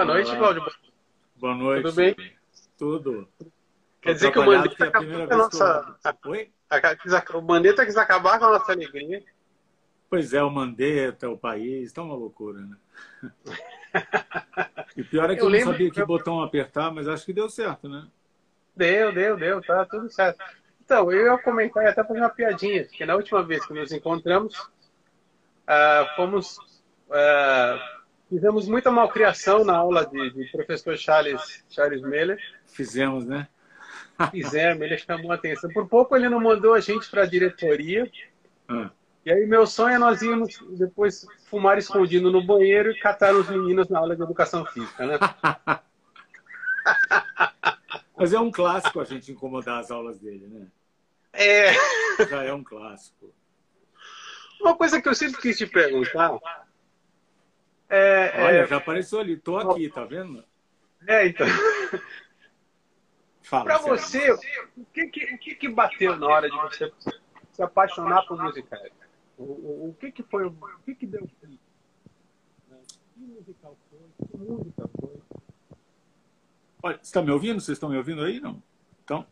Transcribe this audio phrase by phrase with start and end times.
[0.00, 0.64] Boa noite, Cláudio.
[1.36, 1.82] Boa noite.
[1.82, 2.16] Tudo bem?
[2.78, 3.28] Tudo.
[4.00, 5.98] Quer dizer que o Mandetta é a primeira acabou com a nossa...
[6.24, 6.30] eu...
[6.30, 6.52] Oi?
[7.34, 9.22] O Mandetta quis acabar com a nossa alegria.
[10.08, 12.76] Pois é, o Mandetta, o país, tá uma loucura, né?
[14.96, 17.50] E pior é que eu, eu não sabia que botão apertar, mas acho que deu
[17.50, 18.08] certo, né?
[18.74, 20.42] Deu, deu, deu, tá tudo certo.
[20.82, 23.92] Então, eu ia comentar e até fazer uma piadinha, que na última vez que nos
[23.92, 26.56] encontramos, uh, fomos.
[27.10, 27.99] Uh,
[28.30, 32.38] fizemos muita malcriação na aula de, de professor Charles, Charles Miller.
[32.66, 33.48] Fizemos, né?
[34.30, 35.68] Fizemos, ele chamou a atenção.
[35.70, 38.10] Por pouco ele não mandou a gente para a diretoria.
[38.68, 38.90] Ah.
[39.26, 43.50] E aí meu sonho é nós irmos depois fumar escondido no banheiro e catar os
[43.50, 45.18] meninos na aula de educação física, né?
[48.16, 50.66] Mas é um clássico a gente incomodar as aulas dele, né?
[51.32, 51.72] É.
[52.28, 53.32] Já é um clássico.
[54.60, 56.38] Uma coisa que eu sempre quis te perguntar.
[57.90, 58.66] É, Olha, é...
[58.66, 60.44] já apareceu ali, tô aqui, tá vendo?
[61.06, 61.46] É, então.
[63.50, 64.30] Pra você,
[64.76, 66.92] o que, que, que, que bateu na hora de você
[67.52, 68.80] se apaixonar por música?
[69.36, 71.58] O, o, o que, que foi, o que, que deu Que
[73.16, 74.28] musical foi?
[74.28, 75.20] Que música foi?
[76.82, 77.60] Olha, você está me ouvindo?
[77.60, 78.38] Vocês estão me ouvindo aí?
[78.38, 78.62] Não?
[79.02, 79.26] Então,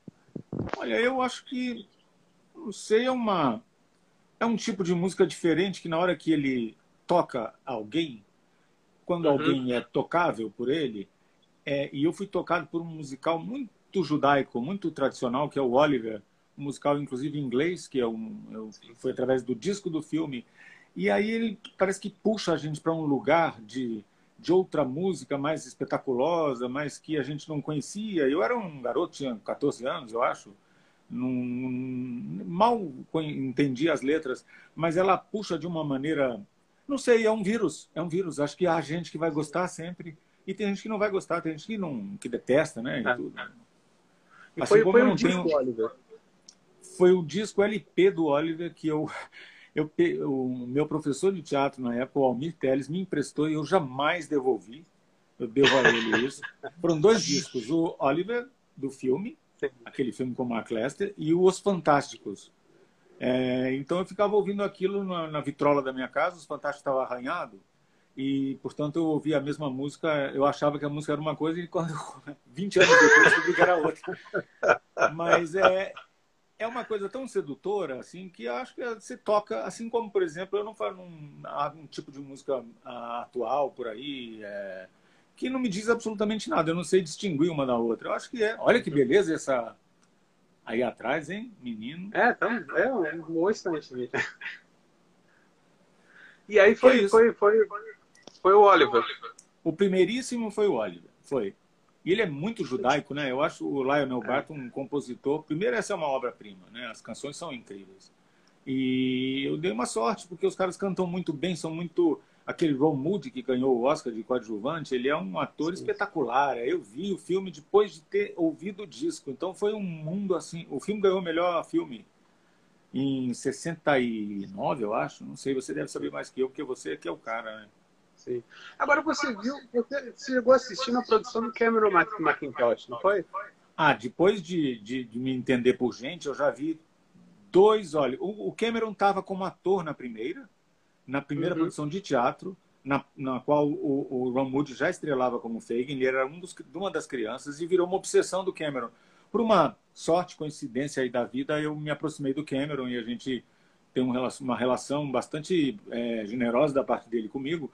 [0.77, 1.89] olha, eu acho que,
[2.56, 3.62] não sei, é uma
[4.41, 8.25] é um tipo de música diferente que na hora que ele toca alguém,
[9.09, 9.31] quando uhum.
[9.31, 11.09] alguém é tocável por ele,
[11.64, 15.73] é, e eu fui tocado por um musical muito judaico, muito tradicional, que é o
[15.73, 16.20] Oliver,
[16.59, 20.45] um musical inclusive em inglês, que é um, eu, foi através do disco do filme.
[20.95, 24.05] E aí ele parece que puxa a gente para um lugar de,
[24.39, 28.28] de outra música mais espetaculosa, mais que a gente não conhecia.
[28.28, 30.53] Eu era um garoto, tinha 14 anos, eu acho
[31.09, 31.31] não,
[32.45, 34.45] mal entendi as letras,
[34.77, 36.39] mas ela puxa de uma maneira,
[36.89, 38.41] não sei, é um vírus, é um vírus.
[38.41, 40.16] Acho que há gente que vai gostar sempre
[40.47, 43.03] e tem gente que não vai gostar, tem gente que não que detesta, né?
[43.03, 43.15] E, é.
[43.15, 43.34] tudo.
[44.56, 45.56] e assim foi, foi um disco, tenho...
[45.56, 45.91] Oliver.
[46.97, 49.09] Foi o disco LP do Oliver que eu
[49.77, 49.91] eu,
[50.27, 54.27] o meu professor de teatro na época, o Almir Teles, me emprestou e eu jamais
[54.27, 54.84] devolvi.
[55.38, 56.41] Eu devo a ele isso.
[56.81, 59.38] Foram dois discos, o Oliver, do filme,
[59.84, 62.50] aquele filme com Mark Lester, e Os Fantásticos.
[63.21, 67.03] É, então eu ficava ouvindo aquilo na, na, vitrola da minha casa, Os Fantásticos estava
[67.03, 67.61] arranhado,
[68.17, 71.59] e portanto eu ouvia a mesma música, eu achava que a música era uma coisa,
[71.61, 71.93] e quando
[72.47, 74.19] 20 anos depois descobri que era outra.
[75.15, 75.93] Mas é,
[76.59, 80.59] é uma coisa tão sedutora, assim, que acho que você toca, assim como, por exemplo,
[80.59, 81.43] eu não falo um,
[81.77, 82.65] um tipo de música uh,
[83.23, 84.89] atual por aí, é,
[85.37, 86.71] que não me diz absolutamente nada.
[86.71, 88.09] Eu não sei distinguir uma da outra.
[88.09, 88.57] Eu acho que é.
[88.59, 89.77] Olha que beleza essa
[90.69, 92.11] aí atrás, hein, menino?
[92.12, 94.11] É, então, é um bom instante.
[96.47, 97.81] E aí foi, foi, foi, foi,
[98.41, 99.03] foi o Oliver.
[99.65, 101.55] O primeiríssimo foi o Oliver, foi.
[102.05, 103.31] E ele é muito judaico, né?
[103.31, 105.43] Eu acho o Lionel Barton um compositor.
[105.43, 106.87] Primeiro, essa é uma obra-prima, né?
[106.87, 108.12] As canções são incríveis.
[108.67, 112.97] E eu dei uma sorte, porque os caras cantam muito bem, são muito aquele Ron
[112.97, 115.82] Moody que ganhou o Oscar de coadjuvante, ele é um ator Sim.
[115.82, 116.56] espetacular.
[116.56, 120.66] Eu vi o filme depois de ter ouvido o disco, então foi um mundo assim.
[120.70, 122.06] O filme ganhou o melhor filme
[122.92, 125.26] em 69, eu acho.
[125.26, 127.54] Não sei, você deve saber mais que eu, porque você é que é o cara,
[127.54, 127.69] né?
[128.16, 128.42] Sim.
[128.78, 133.26] Agora você viu, você chegou a assistir na produção do Cameron McIntosh, não foi?
[133.76, 136.80] Ah, depois de, de, de me entender por gente, eu já vi
[137.53, 137.94] dois.
[137.94, 140.48] Olha, o, o Cameron estava como ator na primeira
[141.09, 141.63] na primeira uhum.
[141.63, 142.55] produção de teatro,
[142.85, 146.55] na, na qual o, o, Ron Moody já estrelava como Fagin, ele era um dos,
[146.75, 148.91] uma das crianças e virou uma obsessão do Cameron.
[149.33, 153.43] Por uma sorte, coincidência aí da vida, eu me aproximei do Cameron e a gente
[153.93, 157.73] tem um, uma relação bastante é, generosa da parte dele comigo.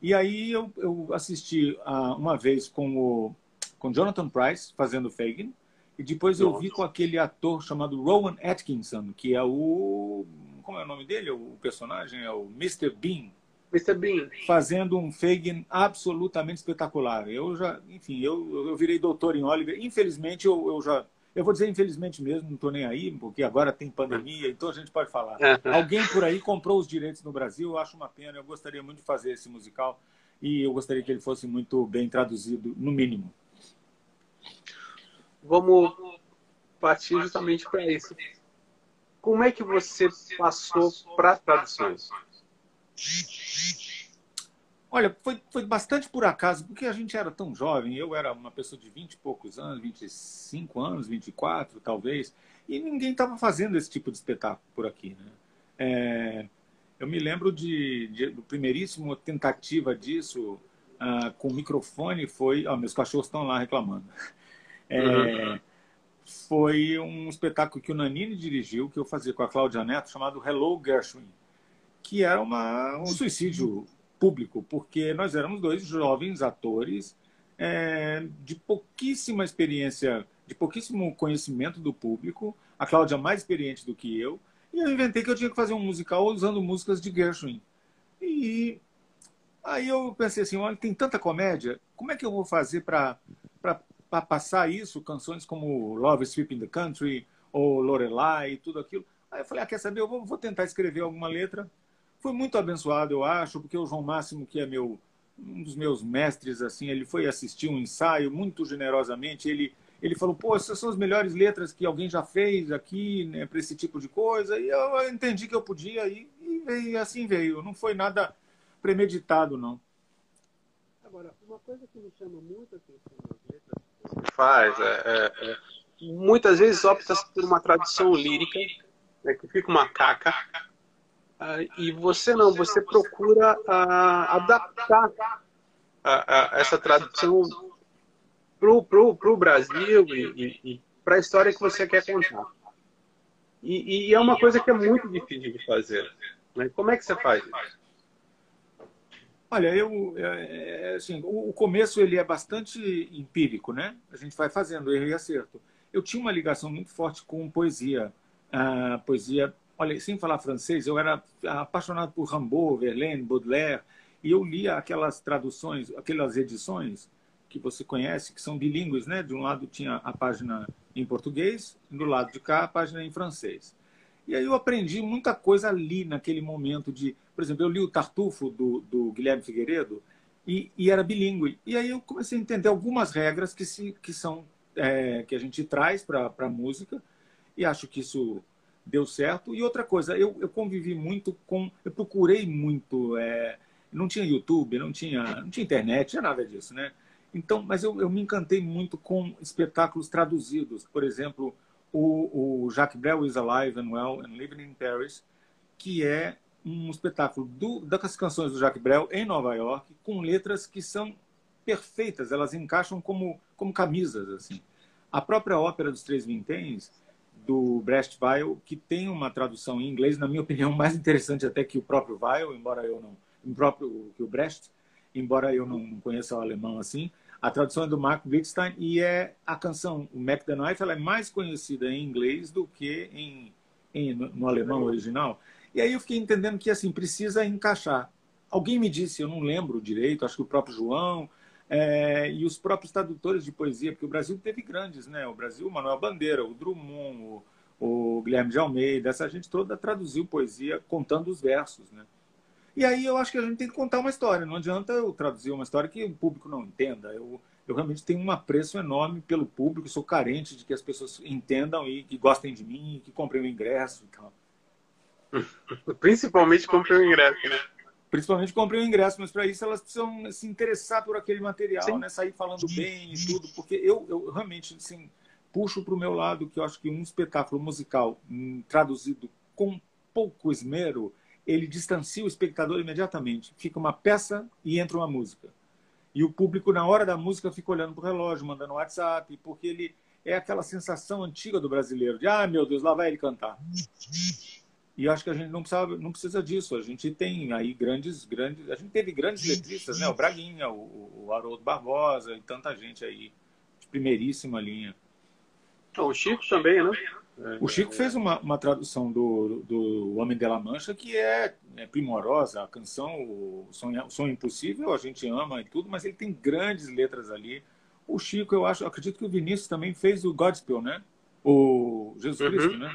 [0.00, 3.36] E aí eu, eu assisti uh, uma vez com o
[3.78, 5.52] com Jonathan Price fazendo Fagin
[5.98, 10.24] e depois eu vi com aquele ator chamado Rowan Atkinson, que é o
[10.62, 11.30] como é o nome dele?
[11.30, 12.90] O personagem é o Mr.
[12.90, 13.30] Bean.
[13.72, 13.94] Mr.
[13.94, 14.30] Bean.
[14.46, 17.28] Fazendo um Fagin absolutamente espetacular.
[17.28, 19.78] Eu já, enfim, eu, eu virei doutor em Oliver.
[19.80, 21.06] Infelizmente, eu, eu já.
[21.34, 24.72] Eu vou dizer infelizmente mesmo, não estou nem aí, porque agora tem pandemia, então a
[24.72, 25.38] gente pode falar.
[25.64, 28.36] Alguém por aí comprou os direitos no Brasil, eu acho uma pena.
[28.36, 29.98] Eu gostaria muito de fazer esse musical
[30.42, 33.32] e eu gostaria que ele fosse muito bem traduzido, no mínimo.
[35.42, 35.94] Vamos
[36.78, 38.14] partir justamente para isso.
[39.22, 42.10] Como é que você passou para traduções?
[44.90, 48.50] Olha, foi, foi bastante por acaso, porque a gente era tão jovem, eu era uma
[48.50, 52.34] pessoa de 20 e poucos anos, 25 anos, 24 talvez,
[52.68, 55.16] e ninguém estava fazendo esse tipo de espetáculo por aqui.
[55.18, 55.32] Né?
[55.78, 56.46] É,
[56.98, 60.60] eu me lembro de, de, do primeiríssimo tentativa disso,
[61.00, 62.66] uh, com microfone foi.
[62.66, 64.04] Oh, meus cachorros estão lá reclamando.
[64.88, 65.60] É, uhum.
[66.24, 70.42] Foi um espetáculo que o Nanini dirigiu, que eu fazia com a Cláudia Neto, chamado
[70.46, 71.26] Hello Gershwin,
[72.02, 73.86] que era uma, um suicídio
[74.18, 77.16] público, porque nós éramos dois jovens atores
[77.58, 84.20] é, de pouquíssima experiência, de pouquíssimo conhecimento do público, a Cláudia mais experiente do que
[84.20, 84.38] eu,
[84.72, 87.60] e eu inventei que eu tinha que fazer um musical usando músicas de Gershwin.
[88.20, 88.80] E
[89.62, 93.18] aí eu pensei assim, olha, tem tanta comédia, como é que eu vou fazer para
[94.20, 99.04] passar isso, canções como Love Sweeping the Country, ou Lorelai, tudo aquilo.
[99.30, 101.70] Aí eu falei, ah, quer saber, eu vou, vou tentar escrever alguma letra.
[102.18, 104.98] Foi muito abençoado, eu acho, porque o João Máximo, que é meu
[105.38, 110.34] um dos meus mestres, assim, ele foi assistir um ensaio muito generosamente, ele ele falou,
[110.34, 114.00] pô, essas são as melhores letras que alguém já fez aqui, né, para esse tipo
[114.00, 114.58] de coisa.
[114.58, 117.62] E eu entendi que eu podia e, e, assim veio.
[117.62, 118.34] Não foi nada
[118.82, 119.80] premeditado, não.
[121.04, 124.01] Agora, uma coisa que me chama muito a atenção nas letras que você
[124.34, 125.56] faz é, é, é
[126.02, 128.58] muitas vezes opta por uma tradução lírica,
[129.22, 130.34] né, que fica uma caca,
[131.40, 137.42] uh, e você não, você procura uh, adaptar uh, essa tradução
[138.58, 142.46] pro, pro, pro Brasil e, e, e para a história que você quer contar.
[143.62, 146.10] E, e, é uma coisa que é muito difícil de fazer.
[146.56, 146.68] Né?
[146.70, 147.81] Como é que você faz isso?
[149.54, 152.80] Olha, eu, é, é, assim, o, começo ele é bastante
[153.12, 153.94] empírico, né?
[154.10, 155.60] A gente vai fazendo erro e acerto.
[155.92, 158.10] Eu tinha uma ligação muito forte com poesia,
[158.50, 159.54] a poesia.
[159.76, 163.82] Olha, sem falar francês, eu era apaixonado por Rimbaud, Verlaine, Baudelaire,
[164.24, 167.10] e eu lia aquelas traduções, aquelas edições
[167.50, 169.22] que você conhece, que são bilíngues, né?
[169.22, 170.66] De um lado tinha a página
[170.96, 173.76] em português, do lado de cá a página em francês.
[174.26, 177.88] E aí eu aprendi muita coisa ali naquele momento de, por exemplo, eu li o
[177.88, 180.02] Tartufo do, do Guilherme Figueiredo
[180.46, 181.58] e, e, era bilíngue.
[181.64, 184.44] E aí eu comecei a entender algumas regras que se que são
[184.76, 187.02] é, que a gente traz para a música
[187.56, 188.42] e acho que isso
[188.84, 189.54] deu certo.
[189.54, 193.58] E outra coisa, eu, eu convivi muito com, eu procurei muito, é,
[193.92, 196.92] não tinha YouTube, não tinha, não tinha internet, não tinha nada disso, né?
[197.34, 200.86] Então, mas eu, eu me encantei muito com espetáculos traduzidos.
[200.92, 201.54] Por exemplo,
[201.92, 205.24] o, o Jacques Brel is Alive and Well and Living in Paris,
[205.78, 210.66] que é um espetáculo do, das canções do Jacques Brel em Nova York, com letras
[210.66, 211.14] que são
[211.64, 214.28] perfeitas, elas encaixam como, como camisas.
[214.28, 214.60] assim.
[215.10, 216.90] A própria ópera dos Três Vinténs,
[217.46, 221.64] do Brecht Weil, que tem uma tradução em inglês, na minha opinião, mais interessante até
[221.64, 224.70] que o próprio Weil, embora eu não, o próprio que o Brecht,
[225.14, 227.10] embora eu não conheça o alemão assim,
[227.42, 230.92] a tradução é do Mark Wittstein e é a canção, o Mac the Knife, ela
[230.92, 233.52] é mais conhecida em inglês do que em,
[233.92, 235.40] em no, no, alemão original.
[235.74, 238.10] E aí eu fiquei entendendo que assim precisa encaixar.
[238.50, 241.28] Alguém me disse, eu não lembro direito, acho que o próprio João
[241.70, 245.26] é, e os próprios tradutores de poesia, porque o Brasil teve grandes, né?
[245.26, 247.42] O Brasil, o Manuel Bandeira, o Drummond, o,
[247.80, 252.04] o Guilherme de Almeida, essa gente toda traduziu poesia contando os versos, né?
[252.76, 254.46] E aí eu acho que a gente tem que contar uma história.
[254.46, 257.08] Não adianta eu traduzir uma história que o público não entenda.
[257.12, 261.20] Eu, eu realmente tenho um apreço enorme pelo público, sou carente de que as pessoas
[261.24, 264.32] entendam e que gostem de mim, que comprem o ingresso e tal.
[266.00, 267.58] Principalmente comprem o ingresso, né?
[268.10, 272.08] Principalmente comprem o ingresso, mas para isso elas precisam se interessar por aquele material, né?
[272.08, 275.10] Sair falando bem e tudo, porque eu, eu realmente assim,
[275.52, 279.80] puxo para o meu lado que eu acho que um espetáculo musical um, traduzido com
[280.12, 281.12] pouco esmero
[281.46, 283.52] ele distancia o espectador imediatamente.
[283.56, 285.48] Fica uma peça e entra uma música.
[286.14, 289.66] E o público, na hora da música, fica olhando para o relógio, mandando WhatsApp, porque
[289.66, 293.58] ele é aquela sensação antiga do brasileiro, de, ah, meu Deus, lá vai ele cantar.
[294.96, 296.76] E acho que a gente não precisa, não precisa disso.
[296.76, 298.70] A gente tem aí grandes, grandes.
[298.70, 300.06] A gente teve grandes letristas, né?
[300.06, 303.32] O Braguinha, o, o Haroldo Barbosa e tanta gente aí
[303.80, 304.94] de primeiríssima linha.
[305.96, 306.90] O Chico também, né?
[307.60, 311.86] O Chico fez uma, uma tradução do, do Homem de la Mancha que é, é
[311.86, 312.62] primorosa.
[312.62, 316.32] A canção, o Sonho, o Sonho Impossível, a gente ama e tudo, mas ele tem
[316.32, 317.62] grandes letras ali.
[318.06, 321.02] O Chico, eu acho, acredito que o Vinícius também fez o Godspell, né?
[321.42, 322.50] O Jesus uhum.
[322.50, 322.94] Cristo, né?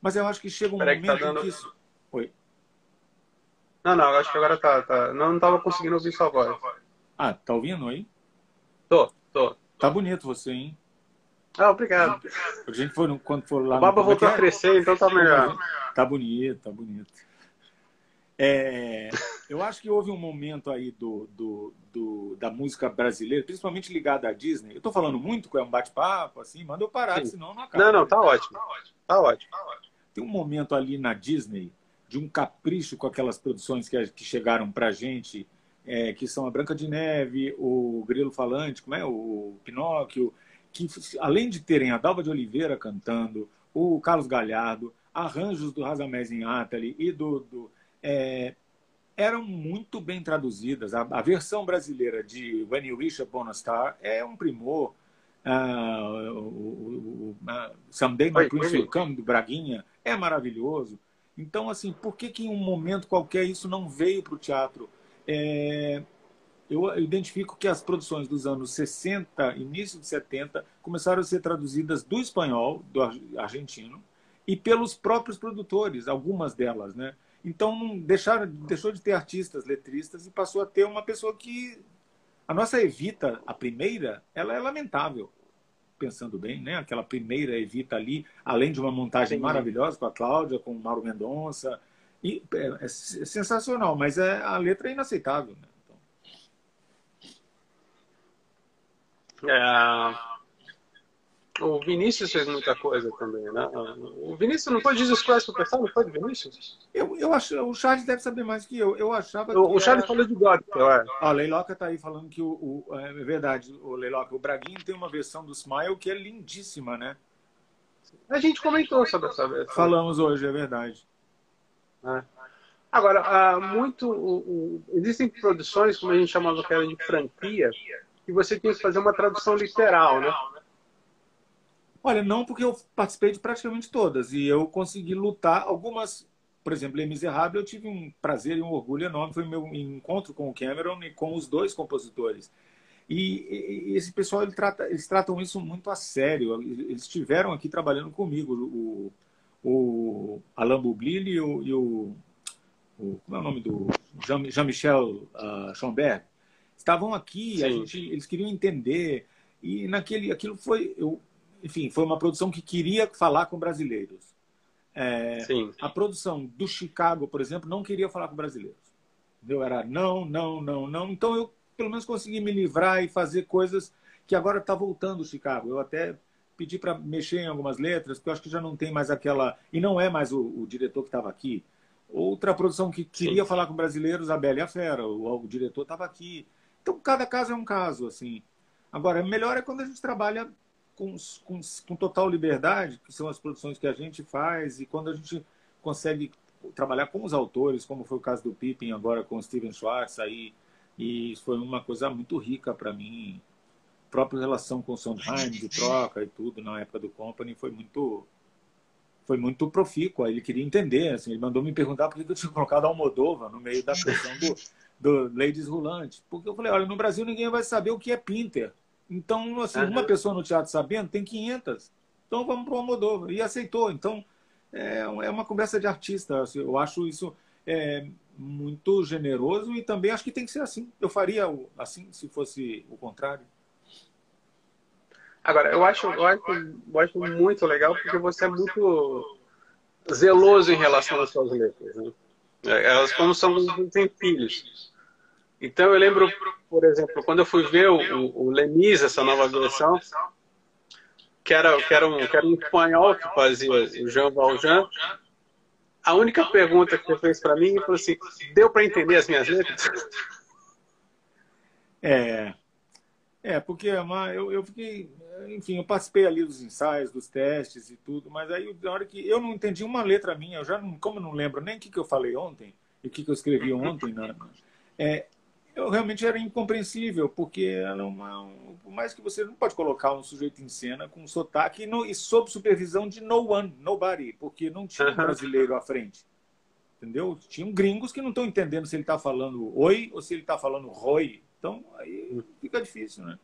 [0.00, 1.40] Mas eu acho que chega um Peraí momento que, tá dando...
[1.40, 1.74] que isso.
[2.12, 2.32] Oi.
[3.84, 4.82] Não, não, acho que agora tá.
[4.82, 5.12] tá...
[5.12, 6.56] Não, não tava conseguindo ouvir sua voz.
[7.16, 8.06] Ah, tá ouvindo aí?
[8.88, 9.56] Tô, tô.
[9.78, 10.78] Tá bonito você, hein?
[11.58, 12.20] Ah, obrigado.
[12.66, 13.78] A gente foi quando for lá.
[13.78, 14.06] A barba no...
[14.06, 15.56] voltou a crescer, então tá melhor.
[15.94, 17.06] Tá bonito, tá bonito.
[18.38, 19.08] É,
[19.48, 24.28] eu acho que houve um momento aí do, do, do, da música brasileira, principalmente ligada
[24.28, 24.76] à Disney.
[24.76, 27.32] Eu tô falando muito, é um bate-papo, assim, manda eu parar, Sim.
[27.32, 27.84] senão não acaba.
[27.84, 28.58] Não, não, tá ótimo.
[29.06, 29.50] Tá ótimo.
[30.12, 31.72] Tem um momento ali na Disney
[32.08, 35.46] de um capricho com aquelas produções que, que chegaram pra gente
[35.86, 39.04] é, que são a Branca de Neve, o Grilo Falante, como é?
[39.04, 40.34] o Pinóquio,
[40.72, 40.86] que
[41.20, 46.44] além de terem a Dalva de Oliveira cantando, o Carlos Galhardo, arranjos do Razamés em
[46.44, 47.70] Atali e do, do
[48.02, 48.54] é,
[49.16, 50.94] eram muito bem traduzidas.
[50.94, 54.94] A, a, versão brasileira de When You Wish Upon a Star é um primor.
[55.44, 60.98] Uh, o, o, uh, Someday My Prince Will Come, do Braguinha, é maravilhoso.
[61.38, 64.88] Então, assim, por que, que em um momento qualquer isso não veio para o teatro?
[65.26, 66.02] É,
[66.68, 72.02] eu identifico que as produções dos anos 60, início de 70, começaram a ser traduzidas
[72.02, 73.02] do espanhol, do
[73.38, 74.02] argentino,
[74.46, 77.14] e pelos próprios produtores, algumas delas, né?
[77.46, 81.80] Então, deixaram, deixou de ter artistas, letristas, e passou a ter uma pessoa que...
[82.48, 85.32] A nossa Evita, a primeira, ela é lamentável,
[85.96, 86.76] pensando bem, né?
[86.76, 89.42] Aquela primeira Evita ali, além de uma montagem Sim.
[89.42, 91.80] maravilhosa com a Cláudia, com o Mauro Mendonça,
[92.22, 95.68] e é, é sensacional, mas é, a letra é inaceitável, né?
[99.48, 100.35] É,
[101.60, 103.68] o Vinícius fez muita coisa também, né?
[104.16, 106.78] O Vinícius não foi Jesus Christ Superstar, não foi Vinícius?
[106.92, 108.96] Eu, eu acho, o Charles deve saber mais que eu.
[108.96, 110.08] Eu achava O, o Charles era...
[110.08, 111.04] falou de gospel, é.
[111.22, 114.94] O Leiloca tá aí falando que o, o, é verdade, o Leiloca, o Braguinho tem
[114.94, 117.16] uma versão do Smile que é lindíssima, né?
[118.28, 119.74] A gente comentou sobre essa versão.
[119.74, 121.06] Falamos hoje, é verdade.
[122.04, 122.22] É.
[122.90, 127.70] Agora, muito, o, o, existem produções, como a gente chamava que era de franquia,
[128.24, 130.32] que você tinha que fazer uma tradução literal, né?
[132.06, 136.24] Olha, não, porque eu participei de praticamente todas e eu consegui lutar algumas.
[136.62, 139.34] Por exemplo, em Miserável, eu tive um prazer e um orgulho enorme.
[139.34, 142.48] Foi meu encontro com o Cameron e com os dois compositores.
[143.10, 146.62] E, e esse pessoal ele trata, eles tratam isso muito a sério.
[146.62, 149.12] Eles estiveram aqui trabalhando comigo, o,
[149.64, 152.16] o Alain Boublil e o, e o,
[153.00, 153.88] o, Como é o nome do.
[154.24, 156.22] Jean-Michel uh, Schomberg
[156.76, 159.26] estavam aqui, a gente, eles queriam entender.
[159.60, 161.20] E naquele, aquilo foi, eu,
[161.62, 164.34] enfim, foi uma produção que queria falar com brasileiros.
[164.94, 165.38] É,
[165.80, 168.78] a produção do Chicago, por exemplo, não queria falar com brasileiros.
[169.42, 169.62] Entendeu?
[169.62, 171.10] Era não, não, não, não.
[171.10, 173.92] Então eu, pelo menos, consegui me livrar e fazer coisas
[174.26, 175.68] que agora está voltando o Chicago.
[175.68, 176.18] Eu até
[176.56, 179.58] pedi para mexer em algumas letras, porque eu acho que já não tem mais aquela.
[179.72, 181.62] E não é mais o, o diretor que estava aqui.
[182.08, 183.48] Outra produção que queria Sim.
[183.48, 185.06] falar com brasileiros, a Bela e a Fera.
[185.06, 186.46] O, o diretor estava aqui.
[186.80, 188.42] Então, cada caso é um caso, assim.
[188.90, 190.50] Agora, melhor é quando a gente trabalha
[190.96, 195.10] com, com, com total liberdade, que são as produções que a gente faz, e quando
[195.10, 195.44] a gente
[195.82, 196.32] consegue
[196.74, 200.18] trabalhar com os autores, como foi o caso do Pippin agora com o Steven Schwartz
[200.18, 200.52] aí,
[200.98, 203.40] e foi uma coisa muito rica para mim.
[204.08, 207.70] A própria relação com o Sondheim, de troca e tudo, na época do Company, foi
[207.70, 208.26] muito
[209.26, 210.30] foi muito profícua.
[210.30, 213.60] Ele queria entender, assim, ele mandou me perguntar por que eu tinha colocado Almodova no
[213.60, 214.54] meio da questão do,
[214.98, 216.22] do Ladies Rulante.
[216.30, 218.72] Porque eu falei, olha, no Brasil ninguém vai saber o que é Pinter.
[219.08, 219.90] Então, assim, uhum.
[219.90, 221.90] uma pessoa no teatro sabendo tem 500.
[222.26, 223.30] Então vamos para o Almodóvar.
[223.30, 223.90] E aceitou.
[223.90, 224.24] Então,
[224.72, 226.42] é, é uma conversa de artista.
[226.42, 227.34] Assim, eu acho isso
[227.66, 230.90] é, muito generoso e também acho que tem que ser assim.
[231.00, 231.44] Eu faria
[231.78, 233.44] assim se fosse o contrário.
[235.42, 236.42] Agora, eu acho, eu acho,
[236.92, 239.38] eu acho muito legal porque você é muito
[240.12, 241.94] zeloso em relação às suas letras.
[241.94, 242.12] Né?
[242.64, 244.92] É, elas, como são, têm filhos.
[245.60, 246.30] Então eu lembro,
[246.68, 249.98] por exemplo, quando eu fui ver o, o Lemis, essa nova versão,
[251.42, 254.88] que era, que era, um, que era um espanhol que fazia o Jean Valjean,
[256.04, 258.16] a única pergunta que ele fez para mim foi assim:
[258.54, 259.88] deu para entender as minhas letras?
[262.02, 262.54] É,
[263.42, 265.10] é porque eu, eu fiquei
[265.48, 269.26] enfim, eu participei ali dos ensaios, dos testes e tudo, mas aí na hora que
[269.26, 271.80] eu não entendi uma letra minha, eu já não, como eu não lembro nem o
[271.80, 274.34] que, que eu falei ontem e o que, que eu escrevi ontem, né?
[274.98, 275.26] é,
[275.76, 280.14] eu realmente era incompreensível, porque era uma, um, por mais que você não pode colocar
[280.14, 283.76] um sujeito em cena com um sotaque e, no, e sob supervisão de no one,
[283.78, 286.24] nobody, porque não tinha um brasileiro à frente.
[286.96, 287.38] Entendeu?
[287.46, 290.56] Tinham gringos que não estão entendendo se ele está falando oi ou se ele está
[290.56, 291.42] falando roi.
[291.58, 293.38] Então, aí fica difícil, né?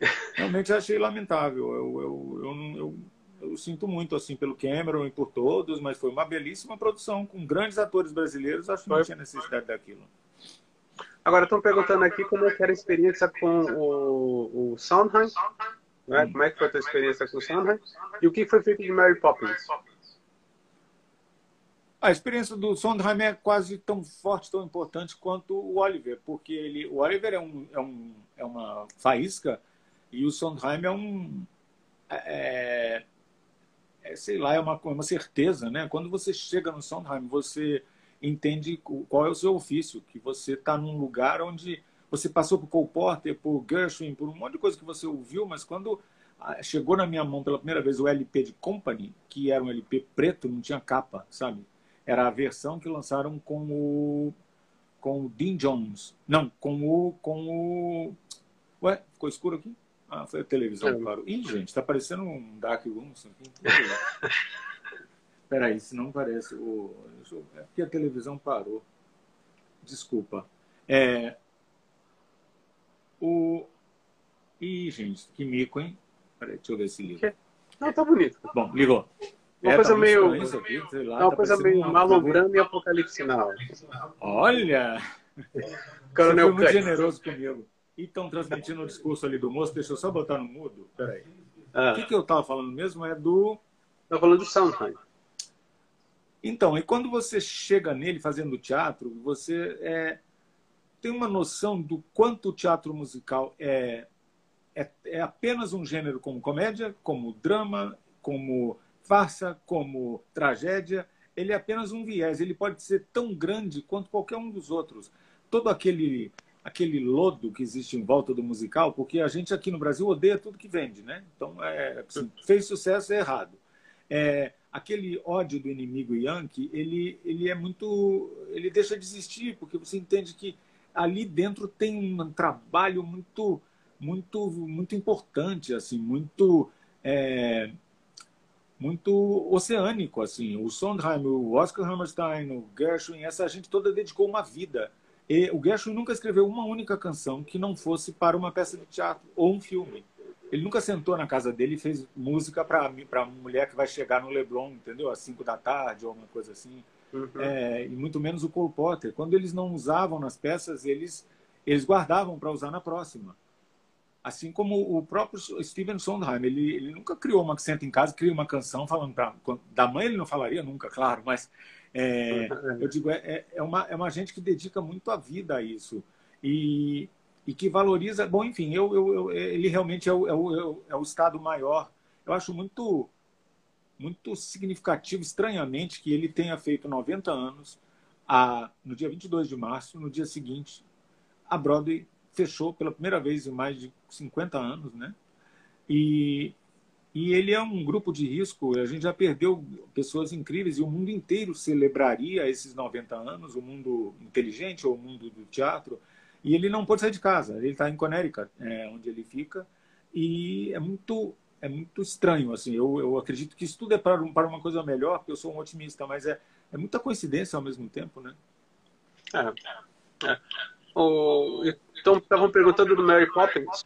[0.36, 1.72] realmente achei lamentável.
[1.72, 2.98] Eu, eu, eu, eu,
[3.40, 7.46] eu, sinto muito assim pelo Cameron e por todos, mas foi uma belíssima produção com
[7.46, 8.68] grandes atores brasileiros.
[8.68, 10.02] Acho que não tinha necessidade daquilo.
[11.24, 15.28] Agora estão perguntando aqui como é que era a experiência com o, o Sondheim.
[16.08, 16.26] Né?
[16.26, 17.78] Como é que foi a tua experiência com o Sondheim?
[18.22, 19.66] E o que foi feito de Mary Poppins?
[22.00, 26.86] A experiência do Sondheim é quase tão forte, tão importante quanto o Oliver, porque ele,
[26.86, 29.60] o Oliver é, um, é, um, é uma faísca
[30.10, 31.46] e o Sondheim é um.
[32.08, 33.04] É, é,
[34.02, 35.86] é, sei lá, é uma, uma certeza, né?
[35.88, 37.84] Quando você chega no Sondheim, você
[38.22, 42.66] entende qual é o seu ofício, que você está num lugar onde você passou por
[42.66, 46.00] Cole Porter, por Gershwin, por um monte de coisa que você ouviu, mas quando
[46.38, 49.70] ah, chegou na minha mão pela primeira vez o LP de Company, que era um
[49.70, 51.64] LP preto, não tinha capa, sabe?
[52.04, 54.34] Era a versão que lançaram com o
[55.00, 56.14] com o Dean Jones.
[56.26, 58.14] Não, com o com o
[58.82, 59.74] Ué, ficou escuro aqui?
[60.08, 61.24] Ah, foi a televisão parou.
[61.26, 63.50] Ih, gente, tá parecendo um Dark Room aqui.
[65.50, 66.54] Peraí, se não parece.
[66.54, 66.94] O...
[67.56, 68.84] É porque a televisão parou.
[69.82, 70.46] Desculpa.
[70.88, 71.36] É...
[73.20, 73.66] O...
[74.60, 75.98] Ih, gente, que mico, hein?
[76.38, 77.34] Peraí, deixa eu ver se liga.
[77.80, 78.38] Não, tá bonito.
[78.54, 79.08] Bom, ligou.
[79.60, 80.32] Uma é, coisa tá meio.
[80.32, 83.52] Aqui, lá, uma tá coisa meio um malograma e apocalipse sinal.
[84.20, 84.98] Olha!
[86.14, 87.66] Coronel Você foi muito generoso comigo.
[87.98, 89.74] E estão transmitindo o discurso ali do moço.
[89.74, 90.88] Deixa eu só botar no mudo.
[90.96, 91.24] Peraí.
[91.74, 91.92] Ah.
[91.92, 93.58] O que, que eu estava falando mesmo é do.
[94.04, 94.94] Estava falando do Sondheim.
[96.42, 100.18] Então, e quando você chega nele fazendo teatro, você é,
[101.00, 104.06] tem uma noção do quanto o teatro musical é,
[104.74, 111.06] é, é apenas um gênero como comédia, como drama, como farsa, como tragédia.
[111.36, 112.40] Ele é apenas um viés.
[112.40, 115.10] Ele pode ser tão grande quanto qualquer um dos outros.
[115.50, 116.32] Todo aquele
[116.62, 120.38] aquele lodo que existe em volta do musical, porque a gente aqui no Brasil odeia
[120.38, 121.24] tudo que vende, né?
[121.34, 123.58] Então, é, assim, fez sucesso é errado.
[124.08, 129.76] É, aquele ódio do inimigo Yankee, ele, ele é muito, ele deixa de existir, porque
[129.76, 130.56] você entende que
[130.94, 133.60] ali dentro tem um trabalho muito,
[133.98, 136.70] muito, muito importante, assim, muito,
[137.02, 137.72] é,
[138.78, 140.56] muito oceânico, assim.
[140.56, 144.90] O Sondheim, o Oscar Hammerstein, o Gershwin, essa gente toda dedicou uma vida
[145.32, 148.84] e o Gershwin nunca escreveu uma única canção que não fosse para uma peça de
[148.86, 150.04] teatro ou um filme.
[150.50, 154.20] Ele nunca sentou na casa dele e fez música para uma mulher que vai chegar
[154.20, 155.10] no Leblon, entendeu?
[155.10, 156.82] Às 5 da tarde ou uma coisa assim.
[157.12, 157.40] Uhum.
[157.40, 159.12] É, e muito menos o Cole Potter.
[159.12, 161.26] Quando eles não usavam nas peças, eles,
[161.66, 163.36] eles guardavam para usar na próxima.
[164.22, 168.12] Assim como o próprio Steven Sondheim, ele, ele nunca criou uma que senta em casa,
[168.12, 169.34] cria uma canção falando para
[169.72, 171.50] da mãe ele não falaria nunca, claro, mas
[171.94, 175.56] é, eu digo, é, é, é, uma, é uma gente que dedica muito a vida
[175.56, 176.04] a isso.
[176.42, 177.08] E,
[177.46, 178.26] e que valoriza.
[178.26, 181.90] Bom, enfim, eu, eu, eu ele realmente é o, é, o, é o Estado maior.
[182.24, 183.08] Eu acho muito,
[183.98, 187.78] muito significativo, estranhamente, que ele tenha feito 90 anos.
[188.26, 190.84] A, no dia 22 de março, no dia seguinte,
[191.48, 195.12] a Broadway fechou pela primeira vez em mais de 50 anos, né?
[195.88, 196.54] E,
[197.12, 198.78] e ele é um grupo de risco.
[198.78, 203.60] A gente já perdeu pessoas incríveis e o mundo inteiro celebraria esses 90 anos, o
[203.60, 206.00] mundo inteligente ou o mundo do teatro.
[206.42, 207.56] E ele não pode sair de casa.
[207.58, 209.66] Ele está em Connecticut, é, onde ele fica.
[210.12, 212.52] E é muito é muito estranho.
[212.52, 212.74] assim.
[212.74, 215.54] Eu, eu acredito que isso tudo é para, para uma coisa melhor, porque eu sou
[215.54, 216.40] um otimista, mas é,
[216.72, 218.34] é muita coincidência ao mesmo tempo, né?
[219.34, 220.26] É.
[220.26, 220.40] é.
[220.94, 221.62] O,
[221.98, 223.84] então, estavam perguntando do Mary Poppins.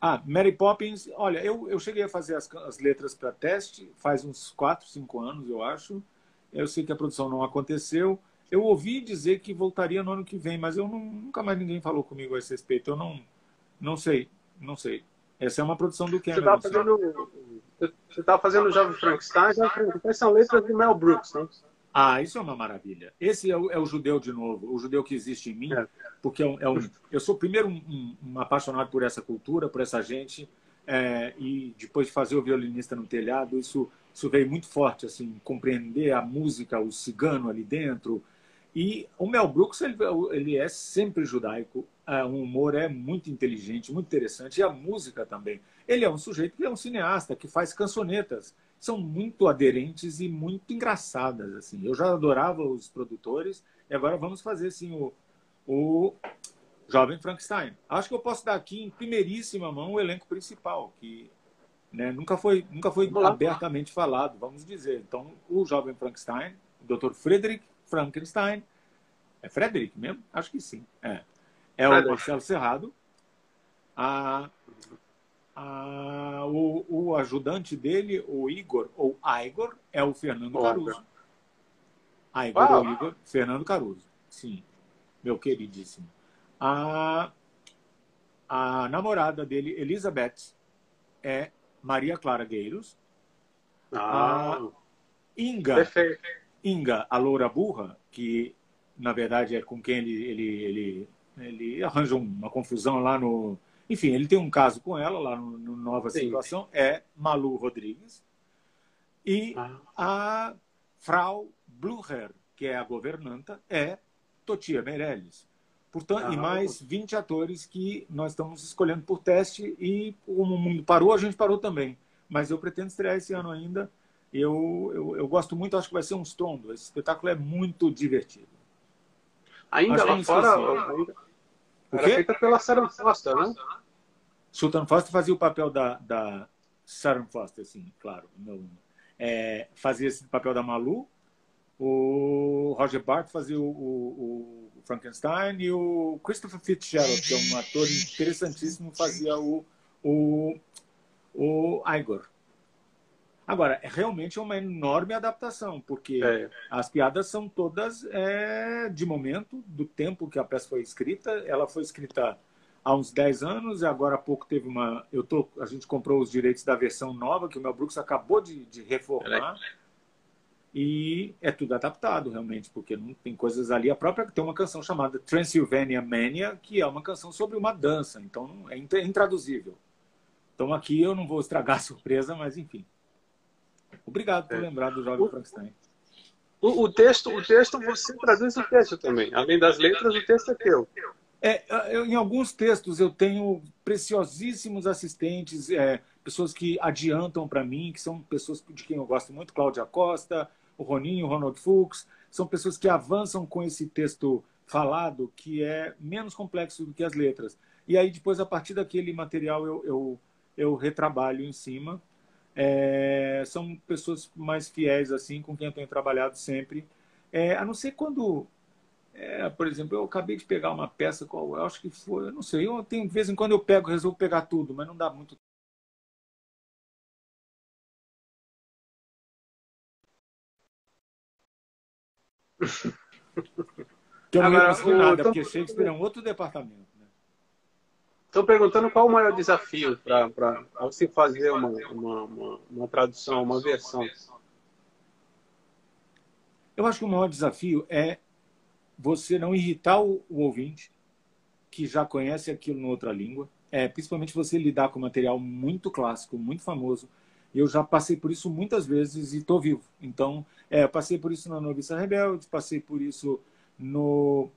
[0.00, 4.24] Ah, Mary Poppins, olha, eu, eu cheguei a fazer as, as letras para teste faz
[4.24, 6.02] uns 4, 5 anos, eu acho.
[6.52, 8.18] Eu sei que a produção não aconteceu.
[8.52, 11.80] Eu ouvi dizer que voltaria no ano que vem, mas eu não, nunca mais ninguém
[11.80, 12.90] falou comigo a esse respeito.
[12.90, 13.18] Eu não,
[13.80, 14.28] não sei,
[14.60, 15.02] não sei.
[15.40, 16.60] Essa é uma produção do Cameron.
[16.60, 17.32] Você estava fazendo,
[17.80, 21.48] você estava fazendo Jovem Frankenstein, Jovem Frankenstein são letras de Mel Brooks, né?
[21.94, 23.14] Ah, isso é uma maravilha.
[23.18, 25.88] Esse é o, é o, judeu de novo, o judeu que existe em mim, é.
[26.20, 29.66] porque é um, é um, eu sou primeiro um, um, um, apaixonado por essa cultura,
[29.66, 30.46] por essa gente,
[30.86, 35.40] é, e depois de fazer o violinista no telhado, isso, isso veio muito forte, assim,
[35.42, 38.22] compreender a música, o cigano ali dentro.
[38.74, 39.96] E o Mel Brooks, ele,
[40.30, 45.26] ele é sempre judaico, é, o humor é muito inteligente, muito interessante, e a música
[45.26, 45.60] também.
[45.86, 50.28] Ele é um sujeito que é um cineasta, que faz cançonetas são muito aderentes e
[50.28, 51.54] muito engraçadas.
[51.54, 51.86] assim.
[51.86, 55.12] Eu já adorava os produtores e agora vamos fazer assim, o,
[55.64, 56.14] o
[56.88, 57.76] Jovem Frankenstein.
[57.88, 61.30] Acho que eu posso dar aqui em primeiríssima mão o elenco principal, que
[61.92, 64.98] né, nunca foi, nunca foi abertamente falado, vamos dizer.
[65.06, 67.12] Então, o Jovem Frankenstein, o Dr.
[67.12, 68.64] Frederick Frankenstein,
[69.42, 70.22] é Frederick mesmo?
[70.32, 70.86] Acho que sim.
[71.02, 71.20] É,
[71.76, 72.94] é o Marcelo Serrado,
[73.94, 74.48] a
[75.54, 81.04] ah, o, o, ajudante dele, o Igor, ou Igor, é o Fernando Caruso.
[82.34, 84.06] Igor ou Igor, Fernando Caruso.
[84.30, 84.62] Sim,
[85.22, 86.08] meu queridíssimo.
[86.58, 87.30] A,
[88.48, 90.54] a namorada dele, Elizabeth,
[91.22, 91.50] é
[91.82, 92.96] Maria Clara Gueiros.
[93.92, 94.70] Ah, a
[95.36, 96.41] Inga, perfeito.
[96.64, 98.54] Inga, a loura burra, que
[98.98, 103.58] na verdade é com quem ele, ele, ele, ele arranja uma confusão lá no,
[103.92, 106.20] enfim, ele tem um caso com ela lá no, no Nova Sim.
[106.20, 108.22] Situação, é Malu Rodrigues.
[109.24, 109.76] E ah.
[109.96, 110.54] a
[110.98, 113.98] Frau Blucher, que é a governanta, é
[114.46, 115.46] Totia Meirelles.
[115.90, 120.58] Portanto, ah, e mais 20 atores que nós estamos escolhendo por teste e como o
[120.58, 121.98] mundo parou, a gente parou também.
[122.30, 123.90] Mas eu pretendo estrear esse ano ainda.
[124.32, 126.72] Eu, eu, eu gosto muito, acho que vai ser um estrondo.
[126.72, 128.48] Esse espetáculo é muito divertido.
[129.70, 130.54] Ainda lá fora,
[130.90, 131.14] ainda...
[131.92, 133.54] era feita pela Sarah Foster, né?
[134.50, 136.48] Sultan Foster fazia o papel da, da
[136.84, 138.28] Sarah Foster, sim, claro.
[139.18, 141.08] é, fazia esse papel da Malu.
[141.78, 147.58] O Roger Bart fazia o, o, o Frankenstein, e o Christopher Fitzgerald, que é um
[147.58, 149.64] ator interessantíssimo, fazia o,
[150.02, 150.58] o,
[151.34, 152.28] o Igor.
[153.46, 156.48] Agora, é realmente uma enorme adaptação, porque é.
[156.70, 161.30] as piadas são todas é, de momento, do tempo que a peça foi escrita.
[161.46, 162.38] Ela foi escrita
[162.84, 165.06] há uns 10 anos e agora há pouco teve uma.
[165.12, 168.40] Eu tô, a gente comprou os direitos da versão nova, que o Mel Brooks acabou
[168.40, 169.56] de, de reformar.
[169.56, 169.82] É
[170.74, 173.90] e é tudo adaptado realmente, porque não tem coisas ali.
[173.90, 178.20] A própria tem uma canção chamada Transylvania Mania, que é uma canção sobre uma dança,
[178.20, 179.76] então é intraduzível.
[180.54, 182.86] Então aqui eu não vou estragar a surpresa, mas enfim.
[184.06, 184.60] Obrigado por é.
[184.60, 185.72] lembrar do Jovem Frankenstein.
[186.60, 189.34] O, o, texto, o texto você traduz o texto também.
[189.34, 190.88] Além das letras, o texto é teu.
[191.40, 197.90] É, eu, em alguns textos eu tenho preciosíssimos assistentes, é, pessoas que adiantam para mim,
[197.92, 202.06] que são pessoas de quem eu gosto muito, Cláudia Costa, o Roninho, o Ronald Fuchs,
[202.30, 207.12] são pessoas que avançam com esse texto falado que é menos complexo do que as
[207.12, 207.58] letras.
[207.88, 210.20] E aí depois, a partir daquele material, eu, eu,
[210.56, 212.00] eu retrabalho em cima.
[212.54, 216.86] É, são pessoas mais fiéis, assim, com quem eu tenho trabalhado sempre.
[217.32, 218.46] É, a não ser quando,
[219.14, 222.32] é, por exemplo, eu acabei de pegar uma peça, qual eu acho que foi, eu
[222.32, 224.96] não sei, eu tenho, de vez em quando eu pego, resolvo pegar tudo, mas não
[224.96, 225.36] dá muito
[234.30, 234.96] Que eu não Agora, o...
[234.96, 236.91] nada, porque Shakespeare é um outro departamento.
[238.34, 238.42] Né?
[238.46, 244.08] perguntando qual o maior desafio para você fazer uma, uma, uma, uma, tradução, uma versão.
[246.76, 248.18] Eu acho que o maior desafio é
[248.98, 250.90] você não irritar o, o ouvinte
[251.70, 253.48] que já conhece aquilo em outra língua.
[253.70, 257.08] É, principalmente você lidar com material muito clássico, muito famoso,
[257.54, 259.82] eu já passei por isso muitas vezes e estou vivo.
[260.00, 263.40] Então, é, passei por isso na Noviça Rebelde, passei por isso
[263.78, 264.50] no,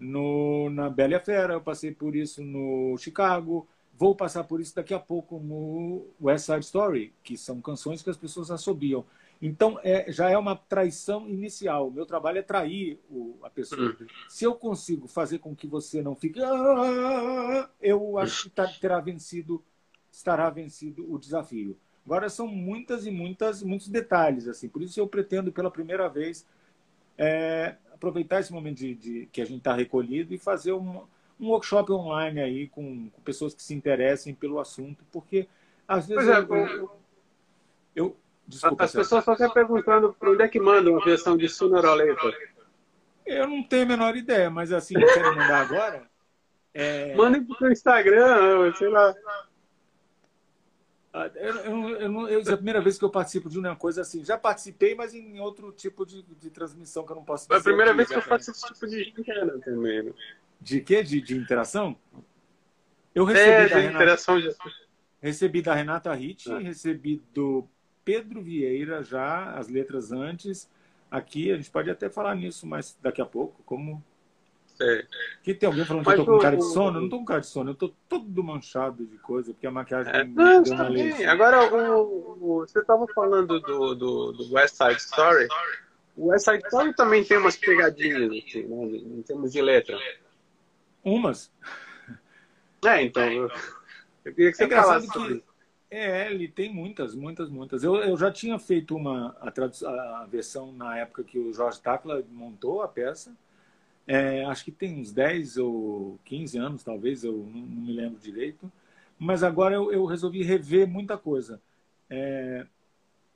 [0.00, 4.60] no, na Bela e a Fera, eu passei por isso no Chicago, vou passar por
[4.60, 9.04] isso daqui a pouco no West Side Story, que são canções que as pessoas assobiam.
[9.42, 11.88] Então, é, já é uma traição inicial.
[11.88, 13.96] O meu trabalho é trair o, a pessoa.
[13.98, 14.06] Uhum.
[14.28, 16.40] Se eu consigo fazer com que você não fique.
[16.42, 19.62] Ah", eu acho que tá, terá vencido,
[20.10, 21.76] estará vencido o desafio.
[22.04, 24.68] Agora são muitas e muitas, muitos detalhes, assim.
[24.68, 26.46] Por isso eu pretendo pela primeira vez
[27.20, 31.02] é, aproveitar esse momento de, de que a gente está recolhido e fazer um,
[31.38, 35.46] um workshop online aí com, com, pessoas que se interessem pelo assunto, porque
[35.86, 36.96] às vezes é, eu, eu,
[37.94, 41.46] eu desculpa, as pessoas estão até perguntando para onde é que mandam a versão de
[41.46, 42.50] Sooner or Later.
[43.26, 46.10] Eu não tenho a menor ideia, mas assim, querem mandar agora?
[46.72, 47.14] É...
[47.14, 49.14] Mandem para o Instagram, sei lá.
[51.12, 54.24] Ah, eu, eu, eu, é a primeira vez que eu participo de uma coisa assim.
[54.24, 57.56] Já participei, mas em outro tipo de, de transmissão que eu não posso dizer.
[57.56, 60.04] É a primeira vez que eu faço esse tipo de gincana também.
[60.04, 60.12] Né?
[60.60, 61.02] De quê?
[61.02, 61.96] De, de interação?
[63.12, 64.50] Eu recebi é, da Renata, interação já.
[65.20, 66.58] Recebi da Renata Ritt, ah.
[66.58, 67.66] recebi do
[68.04, 70.70] Pedro Vieira já as letras antes.
[71.10, 74.02] Aqui a gente pode até falar nisso mais daqui a pouco, como
[74.80, 75.06] é.
[75.42, 76.98] Que tem alguém falando Mas que eu tô com cara de sono?
[76.98, 79.70] Eu não tô com cara de sono, eu tô todo manchado de coisa, porque a
[79.70, 81.24] maquiagem é, não, deu uma lei.
[81.26, 85.48] Agora, o, o, você tava falando do, do, do, West Side Story.
[86.16, 89.98] O West Side Story também tem umas pegadinhas, assim, né, em termos de letra.
[91.04, 91.52] Umas?
[92.84, 93.22] É, então.
[93.22, 93.50] Eu,
[94.24, 95.50] eu queria que você é falasse sobre que...
[95.90, 97.82] É, ele tem muitas, muitas, muitas.
[97.82, 102.22] Eu, eu já tinha feito uma a, a versão na época que o Jorge Tacla
[102.30, 103.34] montou a peça.
[104.12, 108.18] É, acho que tem uns 10 ou 15 anos, talvez, eu não, não me lembro
[108.18, 108.70] direito.
[109.16, 111.62] Mas agora eu, eu resolvi rever muita coisa.
[112.10, 112.66] É,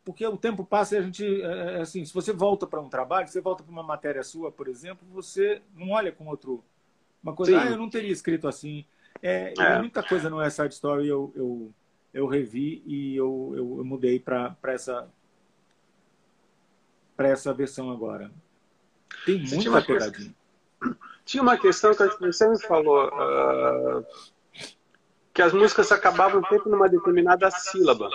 [0.04, 2.88] porque o tempo passa e a gente, é, é assim, se você volta para um
[2.88, 6.64] trabalho, você volta para uma matéria sua, por exemplo, você não olha com outro.
[7.22, 7.68] Uma coisa, Sim.
[7.68, 8.84] ah, eu não teria escrito assim.
[9.22, 9.78] É, é.
[9.78, 11.72] Muita coisa no West Side Story eu, eu,
[12.12, 15.08] eu revi e eu, eu, eu mudei para essa,
[17.16, 18.28] essa versão agora.
[19.24, 20.34] Tem muita pegadinha.
[21.24, 24.04] Tinha uma questão que você me falou, uh,
[25.32, 28.08] que as músicas acabavam sempre numa determinada sílaba.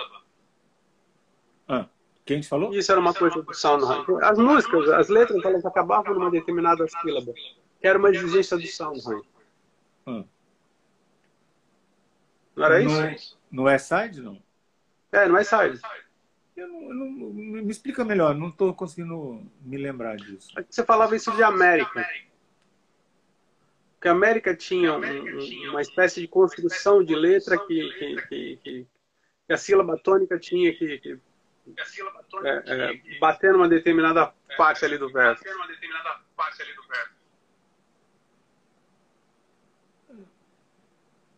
[1.68, 1.86] Ah,
[2.24, 2.72] Quem te falou?
[2.72, 4.04] Isso era uma coisa do Sondheim.
[4.22, 7.32] As músicas, as letras, elas acabavam numa determinada sílaba.
[7.80, 9.22] Que era uma exigência do Sondheim.
[10.06, 10.24] Ah.
[12.56, 13.36] Não era isso?
[13.50, 14.40] No, no West Side, não?
[15.12, 15.80] É, no West Side.
[16.56, 20.52] Eu não, eu não- me explica melhor, não estou conseguindo me lembrar disso.
[20.68, 22.06] Você falava isso de América.
[24.00, 28.56] Que a América tinha um- um- uma espécie de construção de letra que, que, que-
[28.62, 28.86] que-
[29.46, 31.18] que a sílaba tônica tinha que, que
[32.44, 35.44] é, é, bater numa determinada parte ali do verso.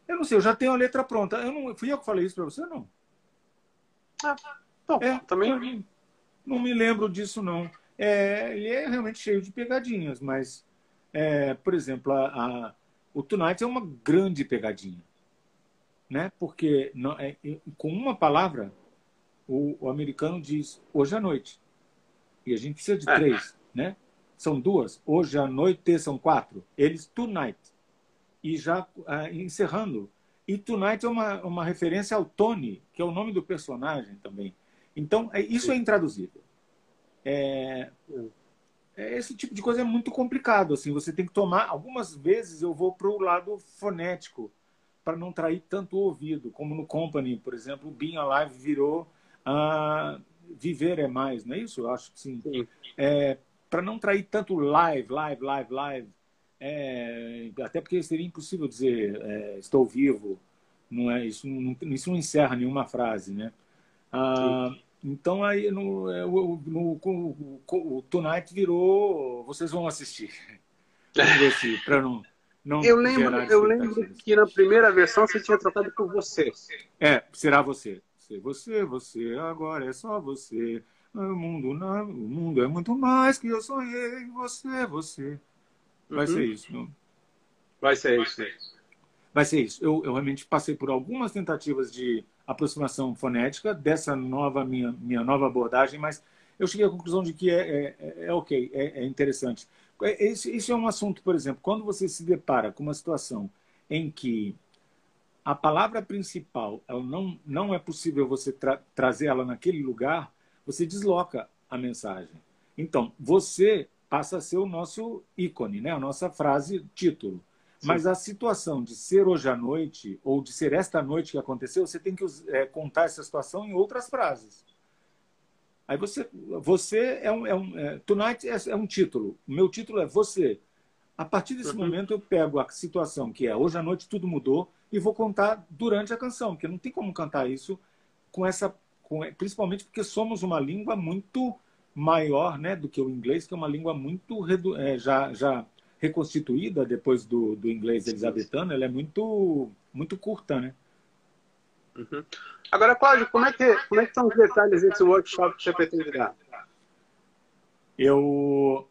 [0.07, 1.37] Eu não sei, eu já tenho a letra pronta.
[1.39, 2.89] Eu não, fui eu que falei isso para você, não?
[4.87, 5.85] Bom, É, também
[6.45, 7.71] não me lembro disso, não.
[7.99, 10.67] É, ele é realmente cheio de pegadinhas, mas,
[11.13, 12.75] é, por exemplo, a, a-
[13.15, 15.03] o Tonight é uma grande pegadinha.
[16.09, 16.31] Né?
[16.39, 18.73] Porque não- é, é, com uma palavra,
[19.49, 21.61] o, o americano diz hoje à noite.
[22.47, 23.15] E a gente precisa de É.
[23.15, 23.57] três.
[23.75, 23.97] Né?
[24.37, 25.01] São duas.
[25.07, 26.65] Hoje à noite são quatro.
[26.77, 27.59] Eles, tonight.
[28.43, 30.11] E já ah, encerrando.
[30.49, 34.53] E Tonight é uma, uma referência ao Tony, que é o nome do personagem também.
[34.97, 36.43] Então, é, isso é intraduzível.
[37.25, 38.25] É, é,
[38.97, 40.75] esse tipo de coisa é muito complicado.
[40.75, 41.69] Assim, você tem que tomar.
[41.69, 44.51] Algumas vezes eu vou para o lado fonético,
[45.05, 49.09] para não trair tanto o ouvido, como no Company, por exemplo, o Being Alive virou
[49.45, 50.21] ah,
[50.59, 51.81] Viver é Mais, não é isso?
[51.81, 52.41] Eu acho que sim.
[52.41, 52.67] Sim.
[52.97, 53.39] É,
[53.71, 56.09] para não trair tanto live, live, live, live.
[56.61, 60.39] É, até porque seria impossível dizer é, estou vivo.
[60.91, 63.53] Não é isso não, isso não encerra nenhuma frase, né?
[64.13, 70.31] Ah, então aí no, é, o- no, o, Tonight virou vocês vão assistir.
[71.15, 72.23] Vamos ver se para não
[72.65, 76.51] não Eu lembro, eu lembro que na primeira versão você tinha trocado por você.
[77.01, 78.01] É, será você.
[78.19, 80.83] Você, você, você, agora é só você.
[81.13, 84.27] O mundo, não, o mundo é muito mais que eu sonhei.
[84.29, 85.41] Você, você.
[86.09, 86.27] Vai Uhum.
[86.27, 86.73] ser isso.
[86.73, 86.91] Não?
[87.81, 88.43] Vai ser isso.
[89.35, 89.85] Vai ser isso.
[89.85, 95.47] Eu, eu realmente passei por algumas tentativas de aproximação fonética dessa nova minha, minha nova
[95.47, 96.23] abordagem, mas
[96.59, 99.67] eu cheguei à conclusão de que é, é, é- é ok, é, é interessante.
[100.03, 103.49] É- Esse, esse é um assunto, por exemplo, quando você se depara com uma situação
[103.91, 104.55] em que
[105.45, 110.33] a palavra principal ela não, não é possível você tra trazer ela naquele lugar,
[110.65, 112.31] você desloca a mensagem.
[112.79, 115.91] Então, você passa a ser o nosso ícone, né?
[115.91, 117.43] a nossa frase título.
[117.83, 121.87] Mas a situação de ser hoje à noite, ou de ser esta noite que aconteceu,
[121.87, 124.65] você tem que é, contar essa situação em outras frases.
[125.87, 129.37] Aí você, você é um, é um é, tonight é, é um título.
[129.47, 130.61] O meu título é você.
[131.17, 131.79] A partir desse Uhum.
[131.81, 135.65] momento eu pego a situação que é hoje à noite tudo mudou e vou contar
[135.71, 137.79] durante a canção, porque não tem como cantar isso
[138.31, 141.55] com essa, com, principalmente porque somos uma língua muito
[141.95, 144.47] maior, né, do que o inglês, que é uma língua muito
[144.79, 145.67] é, já já
[146.03, 150.75] reconstituída depois do, do inglês elisabetano, ela é muito muito curta, né?
[151.97, 152.25] Uhum.
[152.73, 155.73] Agora, Cláudio, como é, que, como é que são os detalhes desse workshop que você
[155.73, 156.35] pretende dar?
[157.97, 158.89] Eu,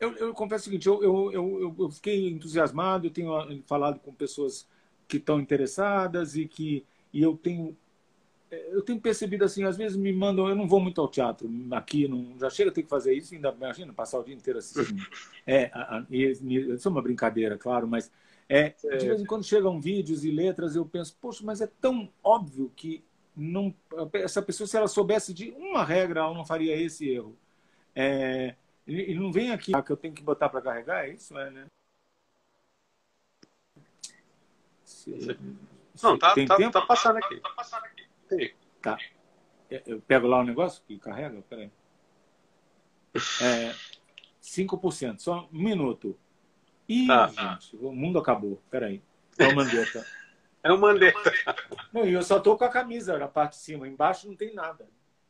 [0.00, 4.12] eu, eu confesso o seguinte, eu, eu, eu, eu fiquei entusiasmado, eu tenho falado com
[4.12, 4.66] pessoas
[5.06, 7.76] que estão interessadas e que e eu tenho
[8.70, 12.06] eu tenho percebido assim, às vezes me mandam, eu não vou muito ao teatro aqui,
[12.08, 15.06] não, já chega a ter que fazer isso, ainda imagina passar o dia inteiro assistindo.
[15.48, 18.10] É, a, a, isso é uma brincadeira, claro, mas
[18.48, 22.08] é, de vez em quando chegam vídeos e letras, eu penso, poxa, mas é tão
[22.20, 23.04] óbvio que
[23.36, 23.72] não,
[24.12, 27.36] essa pessoa, se ela soubesse de uma regra, ela não faria esse erro.
[27.94, 31.36] É, e, não vem aqui ah, que eu tenho que botar para carregar, é isso,
[31.38, 31.66] é, né?
[34.84, 35.38] Se-
[36.02, 36.72] Não, tá, tem tá, tempo?
[36.72, 37.40] tá passando aqui.
[37.40, 37.40] Tem.
[37.40, 38.05] Tá.
[39.86, 41.42] Eu pego lá o negócio que carrega?
[41.48, 41.70] Peraí.
[43.42, 43.74] É,
[44.42, 46.16] 5%, só um minuto.
[46.88, 47.28] Ih, Tá.
[47.28, 48.60] gente, o mundo acabou.
[48.70, 49.02] Peraí.
[49.38, 50.06] É o Mandetta.
[50.62, 51.32] É o Mandetta.
[51.92, 53.88] Não, e eu só tô com a camisa na parte de cima.
[53.88, 54.88] Embaixo não tem nada.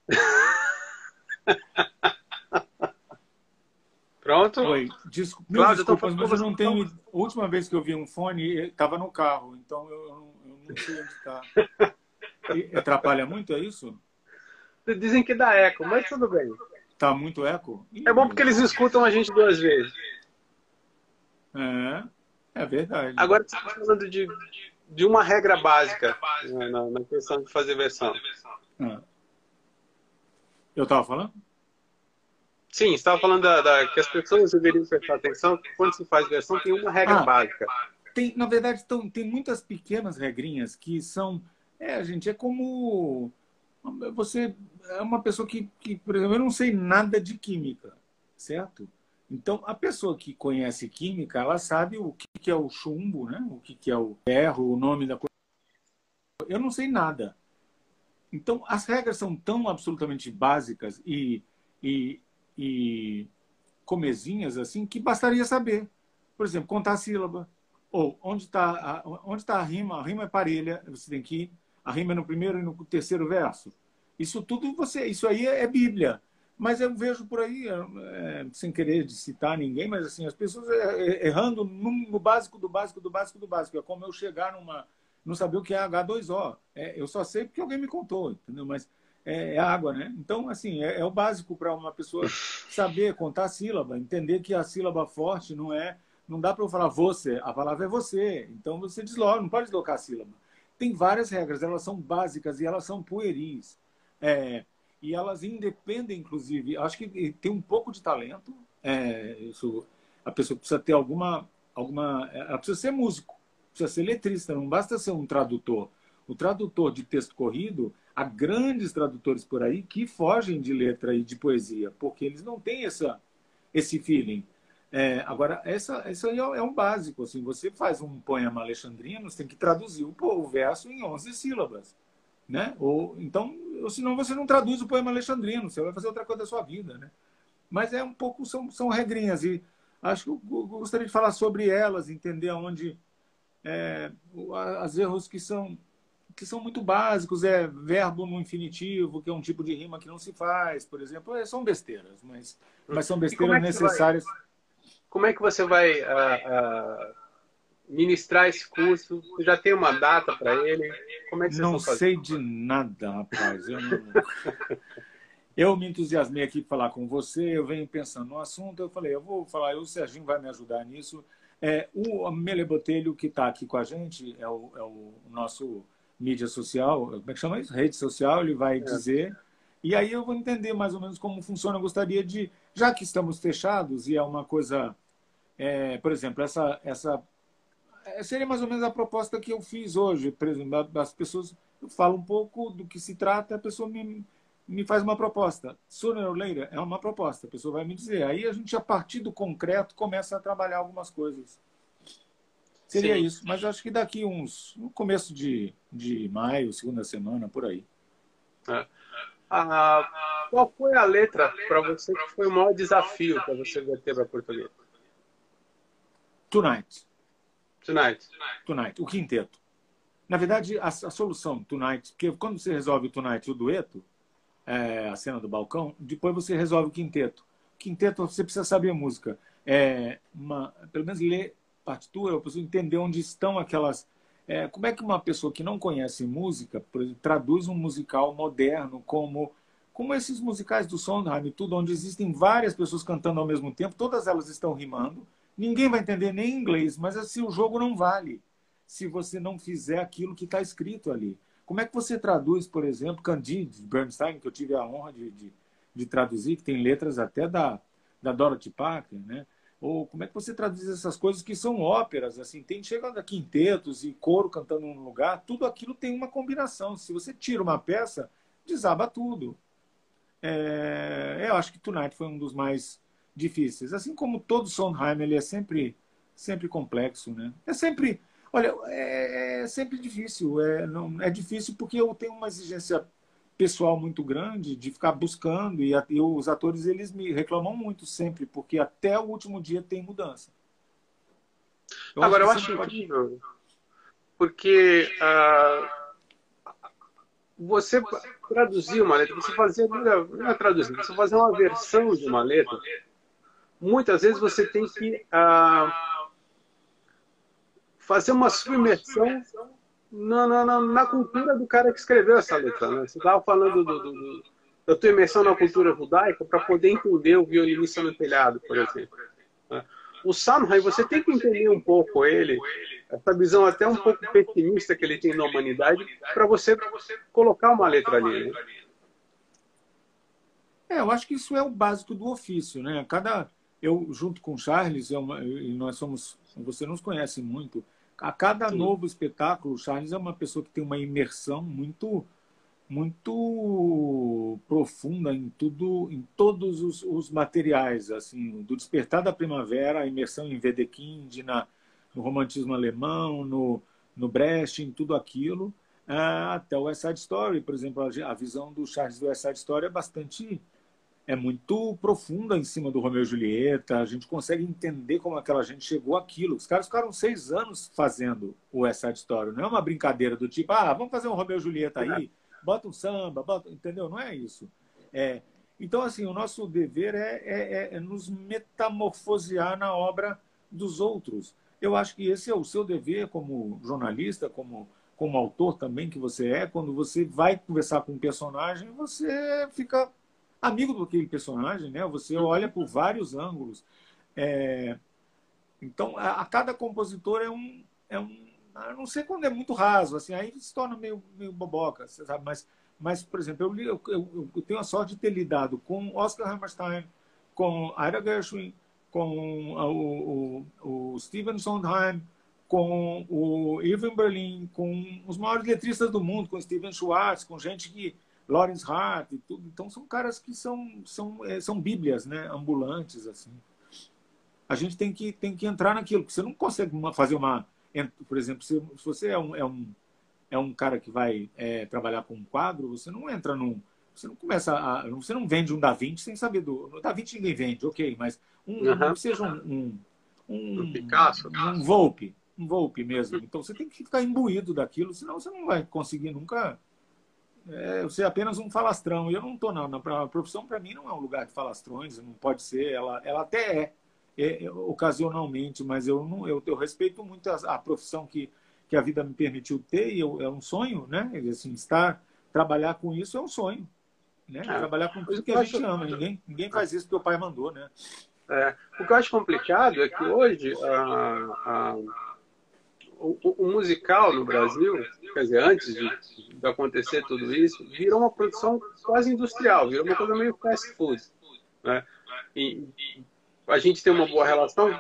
[4.20, 4.60] Pronto?
[4.60, 6.84] Oi, desculpa, mil Cláudio, eu tô desculpas, mas eu não tenho.
[6.84, 10.76] A última vez que eu vi um fone, estava no carro, então eu, eu não
[10.76, 11.40] sei onde está.
[12.76, 13.98] Atrapalha muito, é isso?
[14.98, 16.48] Dizem que dá eco, mas tudo bem.
[16.98, 17.86] Tá muito eco?
[17.92, 19.92] Ih, É bom porque eles escutam a gente duas vezes.
[21.54, 22.04] É,
[22.62, 23.14] é verdade.
[23.16, 24.26] Agora você está falando de,
[24.90, 28.14] de uma regra básica né, na, na questão de fazer versão.
[28.80, 29.00] Ah.
[30.74, 31.32] Eu estava falando?
[32.70, 36.04] Sim, você estava falando da, da- que as pessoas deveriam prestar atenção que quando se
[36.04, 37.22] faz versão tem uma regra Ah.
[37.24, 37.66] básica.
[38.14, 41.42] Tem, na verdade, tão, tem muitas pequenas regrinhas que são.
[41.78, 43.30] É, gente, é como.
[44.14, 44.54] você
[44.88, 47.96] é uma pessoa que, que, por exemplo, eu não sei nada de química,
[48.36, 48.88] certo?
[49.30, 53.44] Então, a pessoa que conhece química, ela sabe o que é o chumbo, né?
[53.50, 55.30] o que é o ferro, o nome da coisa.
[56.48, 57.36] Eu não sei nada.
[58.32, 61.42] Então, as regras são tão absolutamente básicas e,
[61.82, 62.20] e,
[62.56, 63.26] e
[63.84, 65.88] comezinhas assim que bastaria saber.
[66.36, 67.48] Por exemplo, contar a sílaba.
[67.90, 69.98] Ou onde está a, onde tá a rima?
[69.98, 71.52] A rima é parelha, você tem que ir.
[71.86, 73.72] A rima é no primeiro e no terceiro verso.
[74.18, 76.20] Isso tudo você, isso aí é, é Bíblia.
[76.58, 80.66] Mas eu vejo por aí, é, sem querer citar ninguém, mas assim, as pessoas
[81.20, 83.78] errando no, no, básico do básico do básico do básico.
[83.78, 84.84] É como eu chegar numa.
[85.24, 86.56] não saber o que é H2O.
[86.74, 88.66] É, eu só sei porque alguém me contou, entendeu?
[88.66, 88.88] Mas
[89.24, 90.12] é, é água, né?
[90.18, 92.26] Então, assim, é, é o básico para uma pessoa
[92.68, 95.98] saber contar a sílaba, entender que a sílaba forte não é.
[96.26, 98.50] Não dá para eu falar você, a palavra é você.
[98.50, 100.32] Então você desloca, não pode deslocar a sílaba.
[100.78, 103.78] Tem várias regras, elas são básicas e elas são pueris.
[104.20, 104.64] É,
[105.00, 108.54] e elas independem, inclusive, acho que tem um pouco de talento.
[108.82, 109.86] É, isso,
[110.24, 113.34] a pessoa precisa ter alguma, alguma, ela precisa ser músico,
[113.70, 115.88] precisa ser letrista, não basta ser um tradutor.
[116.26, 121.22] O tradutor de texto corrido, há grandes tradutores por aí que fogem de letra e
[121.22, 123.20] de poesia, porque eles não têm essa,
[123.72, 124.44] esse feeling.
[124.92, 127.24] É, agora, essa, isso aí é um básico.
[127.24, 131.32] Assim, você faz um poema alexandrino, você tem que traduzir o, o verso em 11
[131.32, 131.94] sílabas.
[132.48, 132.76] Né?
[132.78, 136.40] Ou, então, ou senão você não traduz o poema alexandrino, você vai fazer outra coisa
[136.40, 136.96] da sua vida.
[136.96, 137.10] Né?
[137.68, 139.62] Mas é um pouco, são, são regrinhas, e
[140.00, 142.96] acho que eu, eu gostaria de falar sobre elas, entender onde
[143.64, 144.12] é,
[144.78, 145.76] as erros que são
[146.36, 150.06] que são muito básicos, é verbo no infinitivo, que é um tipo de rima que
[150.06, 154.22] não se faz, por exemplo, é, são besteiras, mas, mas são besteiras é necessárias.
[154.22, 154.45] Vai,
[155.08, 157.14] como é que você vai uh, uh,
[157.88, 159.20] ministrar esse curso?
[159.20, 160.92] Você já tem uma data para ele?
[161.30, 163.68] Como é que Não sei de nada, rapaz.
[163.68, 164.02] Eu, não...
[165.56, 169.14] eu me entusiasmei aqui para falar com você, eu venho pensando no assunto, eu falei,
[169.14, 171.24] eu vou falar, o Serginho vai me ajudar nisso.
[171.60, 175.84] É, o Mele Botelho, que está aqui com a gente, é o, é o, nosso
[176.18, 177.72] mídia social, como é que chama isso?
[177.72, 178.80] Rede social, ele vai é.
[178.80, 179.36] dizer.
[179.82, 181.78] E aí eu vou entender mais ou menos como funciona.
[181.78, 184.94] Eu gostaria de, já que estamos fechados e é uma coisa,
[185.58, 187.22] é, por exemplo, essa, essa
[188.04, 190.30] é, seria mais ou menos a proposta que eu fiz hoje.
[190.30, 191.54] Por exemplo, as pessoas
[191.88, 194.24] falo um pouco do que se trata, a pessoa me,
[194.66, 195.76] me faz uma proposta.
[195.88, 198.22] Sooner or later é uma proposta, a pessoa vai me dizer.
[198.24, 201.60] Aí a gente, a partir do concreto, começa a trabalhar algumas coisas.
[202.86, 203.24] Seria Sim.
[203.24, 203.42] isso.
[203.44, 204.74] Mas acho que daqui uns.
[204.76, 207.84] no começo de, de maio, segunda semana, por aí.
[208.68, 208.86] É.
[209.48, 214.14] Ah, qual foi a letra para você que foi o maior desafio para você verter
[214.14, 214.68] para português?
[216.50, 217.06] Tonight.
[217.84, 218.28] Tonight.
[218.64, 219.58] Tonight, o quinteto.
[220.28, 224.04] Na verdade, a, a solução, Tonight, porque quando você resolve o Tonight, o dueto,
[224.66, 227.46] é, a cena do balcão, depois você resolve o quinteto.
[227.78, 229.38] Quinteto, você precisa saber a música.
[229.64, 231.54] É, uma, pelo menos ler
[231.84, 234.08] partitura, eu preciso entender onde estão aquelas.
[234.48, 239.02] É, como é que uma pessoa que não conhece música exemplo, traduz um musical moderno
[239.04, 239.52] como
[239.92, 243.94] como esses musicais do Sondheim e tudo, onde existem várias pessoas cantando ao mesmo tempo,
[243.96, 248.42] todas elas estão rimando, Ninguém vai entender nem inglês, mas assim, o jogo não vale
[248.86, 251.38] se você não fizer aquilo que está escrito ali.
[251.64, 255.12] Como é que você traduz, por exemplo, Candide, de Bernstein, que eu tive a honra
[255.12, 255.52] de, de,
[255.94, 257.80] de traduzir, que tem letras até da,
[258.22, 259.46] da Dorothy Parker, né?
[259.80, 264.04] Ou como é que você traduz essas coisas que são óperas, assim, tem chega quintetos
[264.04, 266.96] e coro cantando num lugar, tudo aquilo tem uma combinação.
[266.96, 268.30] Se você tira uma peça,
[268.66, 269.56] desaba tudo.
[270.42, 273.00] É, eu acho que Tonight foi um dos mais
[273.34, 273.92] difíceis.
[273.92, 275.96] Assim como todo Sondheim, ele é sempre,
[276.34, 277.52] sempre complexo, né?
[277.66, 278.20] É sempre,
[278.52, 280.60] olha, é, é sempre difícil.
[280.60, 283.06] É, não, é difícil porque eu tenho uma exigência
[283.56, 288.46] pessoal muito grande de ficar buscando e, e os atores eles me reclamam muito sempre
[288.46, 290.50] porque até o último dia tem mudança.
[292.14, 293.40] Eu Agora eu acho incrível pode...
[294.36, 295.88] porque uh,
[297.58, 298.02] você
[298.48, 302.78] traduzir uma letra, você fazer não é traduzir, você fazer uma versão de uma letra
[303.80, 306.28] muitas vezes você tem que ah,
[307.98, 309.42] fazer uma submersão
[310.16, 312.90] na, na, na, cultura do cara que escreveu essa letra.
[312.90, 313.06] Né?
[313.06, 314.44] Você estava falando do, do, do,
[314.86, 319.16] da tua imersão na cultura judaica para poder entender o violinista no telhado, por exemplo.
[319.70, 319.84] Né?
[320.24, 322.58] O Samhain, você tem que entender um pouco ele,
[323.10, 326.76] essa visão até um pouco pessimista que ele tem na humanidade, para você
[327.32, 328.50] colocar uma letra ali.
[328.50, 328.60] Né?
[330.88, 333.04] É, eu acho que isso é o básico do ofício, né?
[333.08, 333.50] Cada
[333.82, 337.84] eu, junto com o Charles, é uma, e nós somos, você nos conhece muito,
[338.18, 338.76] a cada Sim.
[338.76, 342.24] novo espetáculo, o Charles é uma pessoa que tem uma imersão muito
[342.88, 350.06] muito profunda em tudo, em todos os, os, materiais, assim, do despertar da primavera, a
[350.06, 351.66] imersão em Wedekind, na,
[352.14, 353.82] no romantismo alemão, no,
[354.16, 355.74] no Brecht, em tudo aquilo,
[356.06, 359.58] até o West Side Story, por exemplo, a, a visão do Charles do West Side
[359.58, 360.60] Story é bastante
[361.26, 363.98] é muito profunda em cima do Romeu e Julieta.
[363.98, 366.54] A gente consegue entender como aquela gente chegou àquilo.
[366.54, 369.52] Os caras ficaram seis anos fazendo o West Side Story.
[369.52, 372.30] Não é uma brincadeira do tipo, ah, vamos fazer um Romeu e Julieta aí,
[372.62, 373.68] bota um samba, bota...
[373.68, 374.08] entendeu?
[374.08, 374.70] Não é isso.
[375.12, 375.42] É...
[375.78, 381.54] Então, assim, o nosso dever é, é, é, é nos metamorfosear na obra dos outros.
[381.82, 386.18] Eu acho que esse é o seu dever como jornalista, como, como autor também que
[386.18, 386.66] você é.
[386.66, 390.10] Quando você vai conversar com um personagem, você fica
[390.60, 392.04] amigo daquele personagem, né?
[392.06, 393.84] Você olha por vários ângulos.
[394.34, 394.98] É...
[395.80, 398.46] Então, a, a, cada compositor é um, é um,
[398.96, 402.44] não sei quando é muito raso, assim, aí se torna meio, meio boboca, sabe?
[402.44, 402.66] Mas,
[402.98, 406.50] mas por exemplo, eu, eu, eu, eu tenho a sorte de ter lidado com Oscar
[406.50, 407.04] Hammerstein,
[407.54, 408.74] com Ira Gershwin,
[409.10, 412.22] com o, o, o Steven Sondheim,
[412.68, 417.90] com o Irving Berlin, com os maiores letristas do mundo, com Steven Schwartz, com gente
[417.90, 418.14] que
[418.48, 419.66] Lawrence Hart e tudo.
[419.66, 423.50] Então são caras que são são é, são bíblias, né, ambulantes assim.
[424.68, 427.66] A gente tem que tem que entrar naquilo, porque você não consegue fazer uma,
[428.28, 429.86] por exemplo, se, você é um, é um
[430.50, 433.80] é um cara que vai é, trabalhar com um quadro, você não entra num
[434.16, 435.08] você não começa a.
[435.10, 437.00] Você não vende um Da Vinci sem saber do.
[437.02, 439.14] Da Vinci ninguém vende, ok, mas um, uhum.
[439.14, 439.98] seja um.
[440.48, 441.48] Um, um Picasso.
[441.48, 442.34] Um Volpe.
[442.58, 443.36] Um Volpe mesmo.
[443.38, 446.78] Então você tem que ficar imbuído daquilo, senão você não vai conseguir nunca
[447.70, 449.30] é, você é apenas um falastrão.
[449.30, 449.84] E eu não estou, não.
[449.94, 452.92] A profissão, para mim, não é um lugar de falastrões, não pode ser.
[452.92, 453.92] Ela, ela até é,
[454.38, 458.50] é, é ocasionalmente, mas eu, não, eu, eu respeito muito a, a, profissão que,
[458.88, 461.30] que a vida me permitiu ter, e eu, é um sonho, né?
[461.50, 463.88] Assim, estar, trabalhar com isso é um sonho.
[464.48, 464.60] Né?
[464.60, 466.04] É, trabalhar com tudo que a gente ama.
[466.04, 467.88] Ninguém, ninguém faz isso que o pai mandou, né?
[468.48, 471.32] É, o que eu acho complicado é que hoje a,
[471.66, 471.96] a
[473.18, 478.30] o, o, musical no Brasil, quer dizer, antes de, de, acontecer tudo isso, virou uma
[478.30, 481.22] produção quase industrial, virou uma coisa meio fast food.
[481.82, 482.04] Né?
[482.54, 482.86] E,
[483.66, 484.98] a gente tem uma boa relação,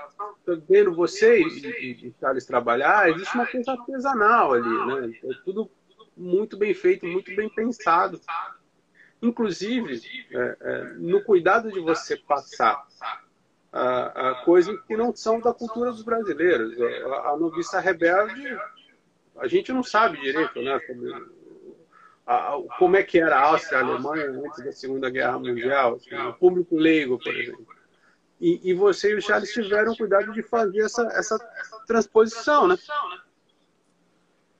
[0.68, 5.18] vendo você e, e Charles trabalhar, existe uma coisa artesanal ali, né?
[5.22, 5.70] É tudo
[6.16, 8.20] muito bem feito, muito bem pensado.
[9.22, 10.00] Inclusive,
[10.32, 12.84] é, é, no cuidado de você passar
[13.76, 16.74] a, a coisas que não são da cultura dos brasileiros.
[16.80, 18.58] A, a noviça rebelde,
[19.36, 20.78] a gente não sabe direito, né?
[20.80, 21.26] Como,
[22.26, 26.14] a, como é que era a Áustria, a Alemanha antes da Segunda Guerra Mundial, assim,
[26.14, 27.66] o público leigo, por exemplo.
[28.40, 31.38] E, e, você e o Charles tiveram cuidado de fazer essa, essa
[31.86, 32.76] transposição, né?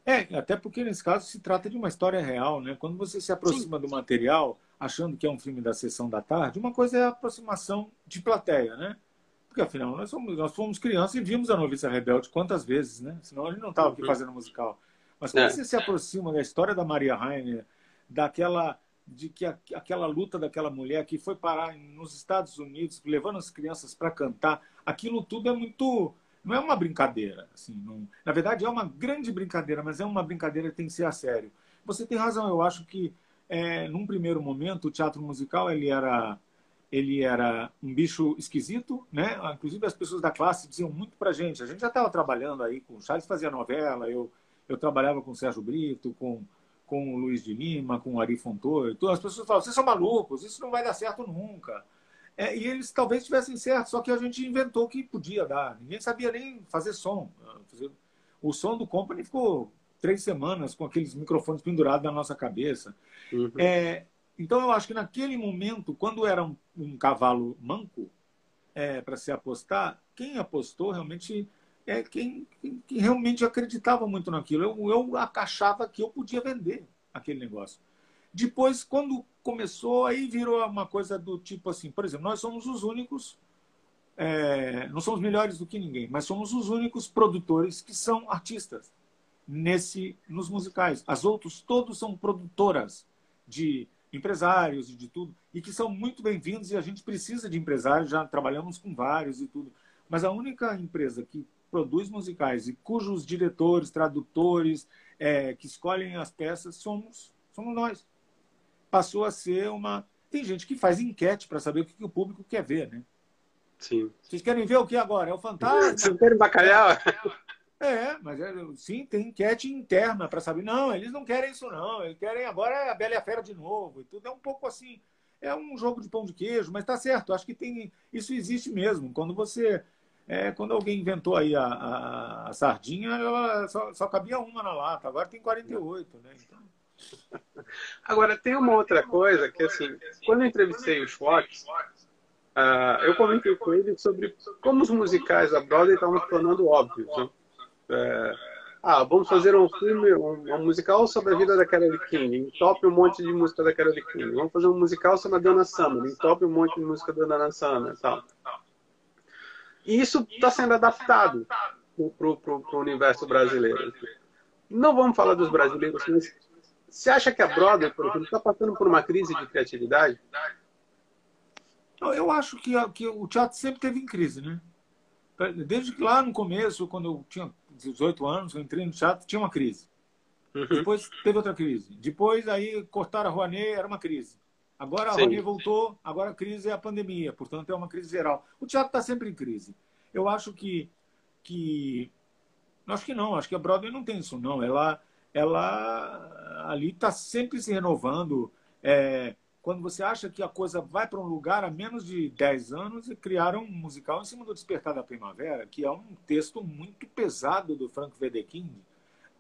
[0.05, 2.77] É, até porque nesse caso se trata de uma história real, né?
[2.79, 3.87] Quando você se aproxima Sim.
[3.87, 7.09] do material, achando que é um filme da sessão da tarde, uma coisa é a
[7.09, 8.97] aproximação de plateia, né?
[9.57, 13.19] Porque afinal nós, somos, nós fomos crianças e vimos a Noviça Rebelde quantas vezes, né?
[13.23, 14.07] Senão a gente não estava aqui uhum.
[14.07, 14.79] fazendo musical.
[15.19, 15.49] Mas quando é.
[15.49, 17.65] você se aproxima da história da Maria Rainer,
[18.07, 23.39] daquela de que a, aquela luta daquela mulher que foi parar nos Estados Unidos, levando
[23.39, 26.13] as crianças para cantar, aquilo tudo é muito
[26.45, 30.23] não é uma brincadeira, assim, não, na verdade é uma grande brincadeira, mas é uma
[30.23, 31.51] brincadeira que tem que ser a sério.
[31.87, 33.11] Você tem razão, eu acho que
[33.49, 36.39] é, num primeiro momento o teatro musical ele era
[36.97, 39.39] ele era um bicho esquisito, né?
[39.53, 41.63] Inclusive as pessoas da classe diziam muito para gente.
[41.63, 44.31] A gente já estava trabalhando aí com o Charles fazia novela, eu
[44.69, 46.43] eu trabalhava com o Sérgio Brito, com
[46.87, 48.93] com o Luiz de Lima, com o Ari Fontoura.
[48.93, 51.85] Então as pessoas falavam: vocês são malucos, isso não vai dar certo nunca.
[52.35, 55.79] É, e eles talvez tivessem certo, só que a gente inventou que podia dar.
[55.81, 57.31] Ninguém sabia nem fazer som.
[58.41, 62.95] O som do Company ficou três semanas com aqueles microfones pendurados na nossa cabeça.
[63.33, 63.53] Uhum.
[63.59, 64.07] É,
[64.39, 68.11] então, eu acho que naquele momento, quando era um, um cavalo manco
[68.75, 71.49] é, para se apostar, quem apostou realmente
[71.87, 74.65] é quem, quem, quem, realmente acreditava muito naquilo.
[74.65, 77.81] Eu, eu achava que eu podia vender aquele negócio.
[78.33, 82.83] Depois, quando começou, aí virou uma coisa do tipo assim, por exemplo, nós somos os
[82.83, 83.39] únicos,
[84.17, 88.93] é, não somos melhores do que ninguém, mas somos os únicos produtores que são artistas
[89.47, 91.05] nesse nos musicais.
[91.07, 93.07] As outros todos são produtoras
[93.47, 97.59] de empresários e de tudo, e que são muito bem-vindos e a gente precisa de
[97.59, 99.73] empresários, já trabalhamos com vários e tudo.
[100.09, 104.89] Mas a única empresa que produz musicais e cujos diretores, tradutores,
[105.19, 108.07] é, que escolhem as peças somos, somos nós.
[108.91, 110.07] Passou a ser uma.
[110.31, 113.03] Tem gente que faz enquete para saber o que, que, o público quer ver, né?
[113.79, 114.11] Sim.
[114.23, 115.31] Vocês querem ver o que agora?
[115.31, 115.97] É o fantasma?
[115.97, 116.91] Vocês querem bacalhau?
[116.91, 117.35] É, mas
[117.79, 118.17] é,
[118.75, 120.63] sim, tem enquete interna para saber.
[120.63, 122.03] Não, eles não querem isso, não.
[122.05, 124.01] Eles querem agora a Bela e a Fera de novo.
[124.01, 125.01] E tudo é um pouco assim.
[125.41, 127.35] É um jogo de pão de queijo, mas tá certo.
[127.35, 129.13] Acho que tem isso existe mesmo.
[129.13, 129.85] Quando você.
[130.29, 134.73] É, quando alguém inventou aí a, a, a sardinha, ela só, só, cabia uma na
[134.73, 135.07] lata.
[135.07, 136.31] Agora tem 48, né?
[136.35, 136.59] Então...
[138.03, 141.65] Agora, tem uma outra coisa que, assim, quando eu entrevistei o Schwartz,
[142.57, 147.07] uh, eu comentei com ele sobre como os musicais da Broadway estavam se tornando óbvios.
[147.17, 147.29] Né?
[147.89, 148.35] É,
[148.83, 152.87] ah, vamos fazer um filme, um, um, musical sobre a vida da Carole King, entope
[152.87, 154.31] um monte de música da Carole King.
[154.33, 157.51] Vamos fazer um musical sobre a Dana Summer, entope um monte de música da Dana
[157.51, 158.25] Summer e tal.
[159.85, 161.47] E isso está sendo adaptado
[162.17, 163.93] para o universo brasileiro.
[164.69, 166.35] Não vamos falar dos brasileiros, mas
[166.89, 170.21] você acha que a Broadway, por exemplo, está passando por uma crise de criatividade?
[172.01, 174.61] Eu acho que, que o teatro sempre teve em crise, né?
[175.67, 179.39] Desde que lá no começo, quando eu tinha 18 anos, eu entrei no teatro, tinha
[179.39, 179.89] uma crise.
[180.55, 180.67] Uhum.
[180.67, 181.95] Depois teve outra crise.
[181.97, 184.39] Depois aí cortaram a Rouanet, era uma crise.
[184.79, 185.21] Agora a Sim.
[185.21, 188.45] Rouanet voltou, agora a crise é a pandemia, portanto é uma crise geral.
[188.61, 189.75] O teatro está sempre em crise.
[190.13, 190.91] Eu acho que,
[191.43, 192.11] que
[192.87, 194.63] acho que não, acho que a Broadway não tem isso não.
[194.63, 195.01] Ela,
[195.33, 198.51] ela ali está sempre se renovando.
[198.83, 199.35] É,
[199.67, 203.11] quando você acha que a coisa vai para um lugar há menos de 10 anos,
[203.21, 207.75] criaram um musical em cima do Despertar da Primavera, que é um texto muito pesado
[207.75, 208.71] do Frank Wedekind.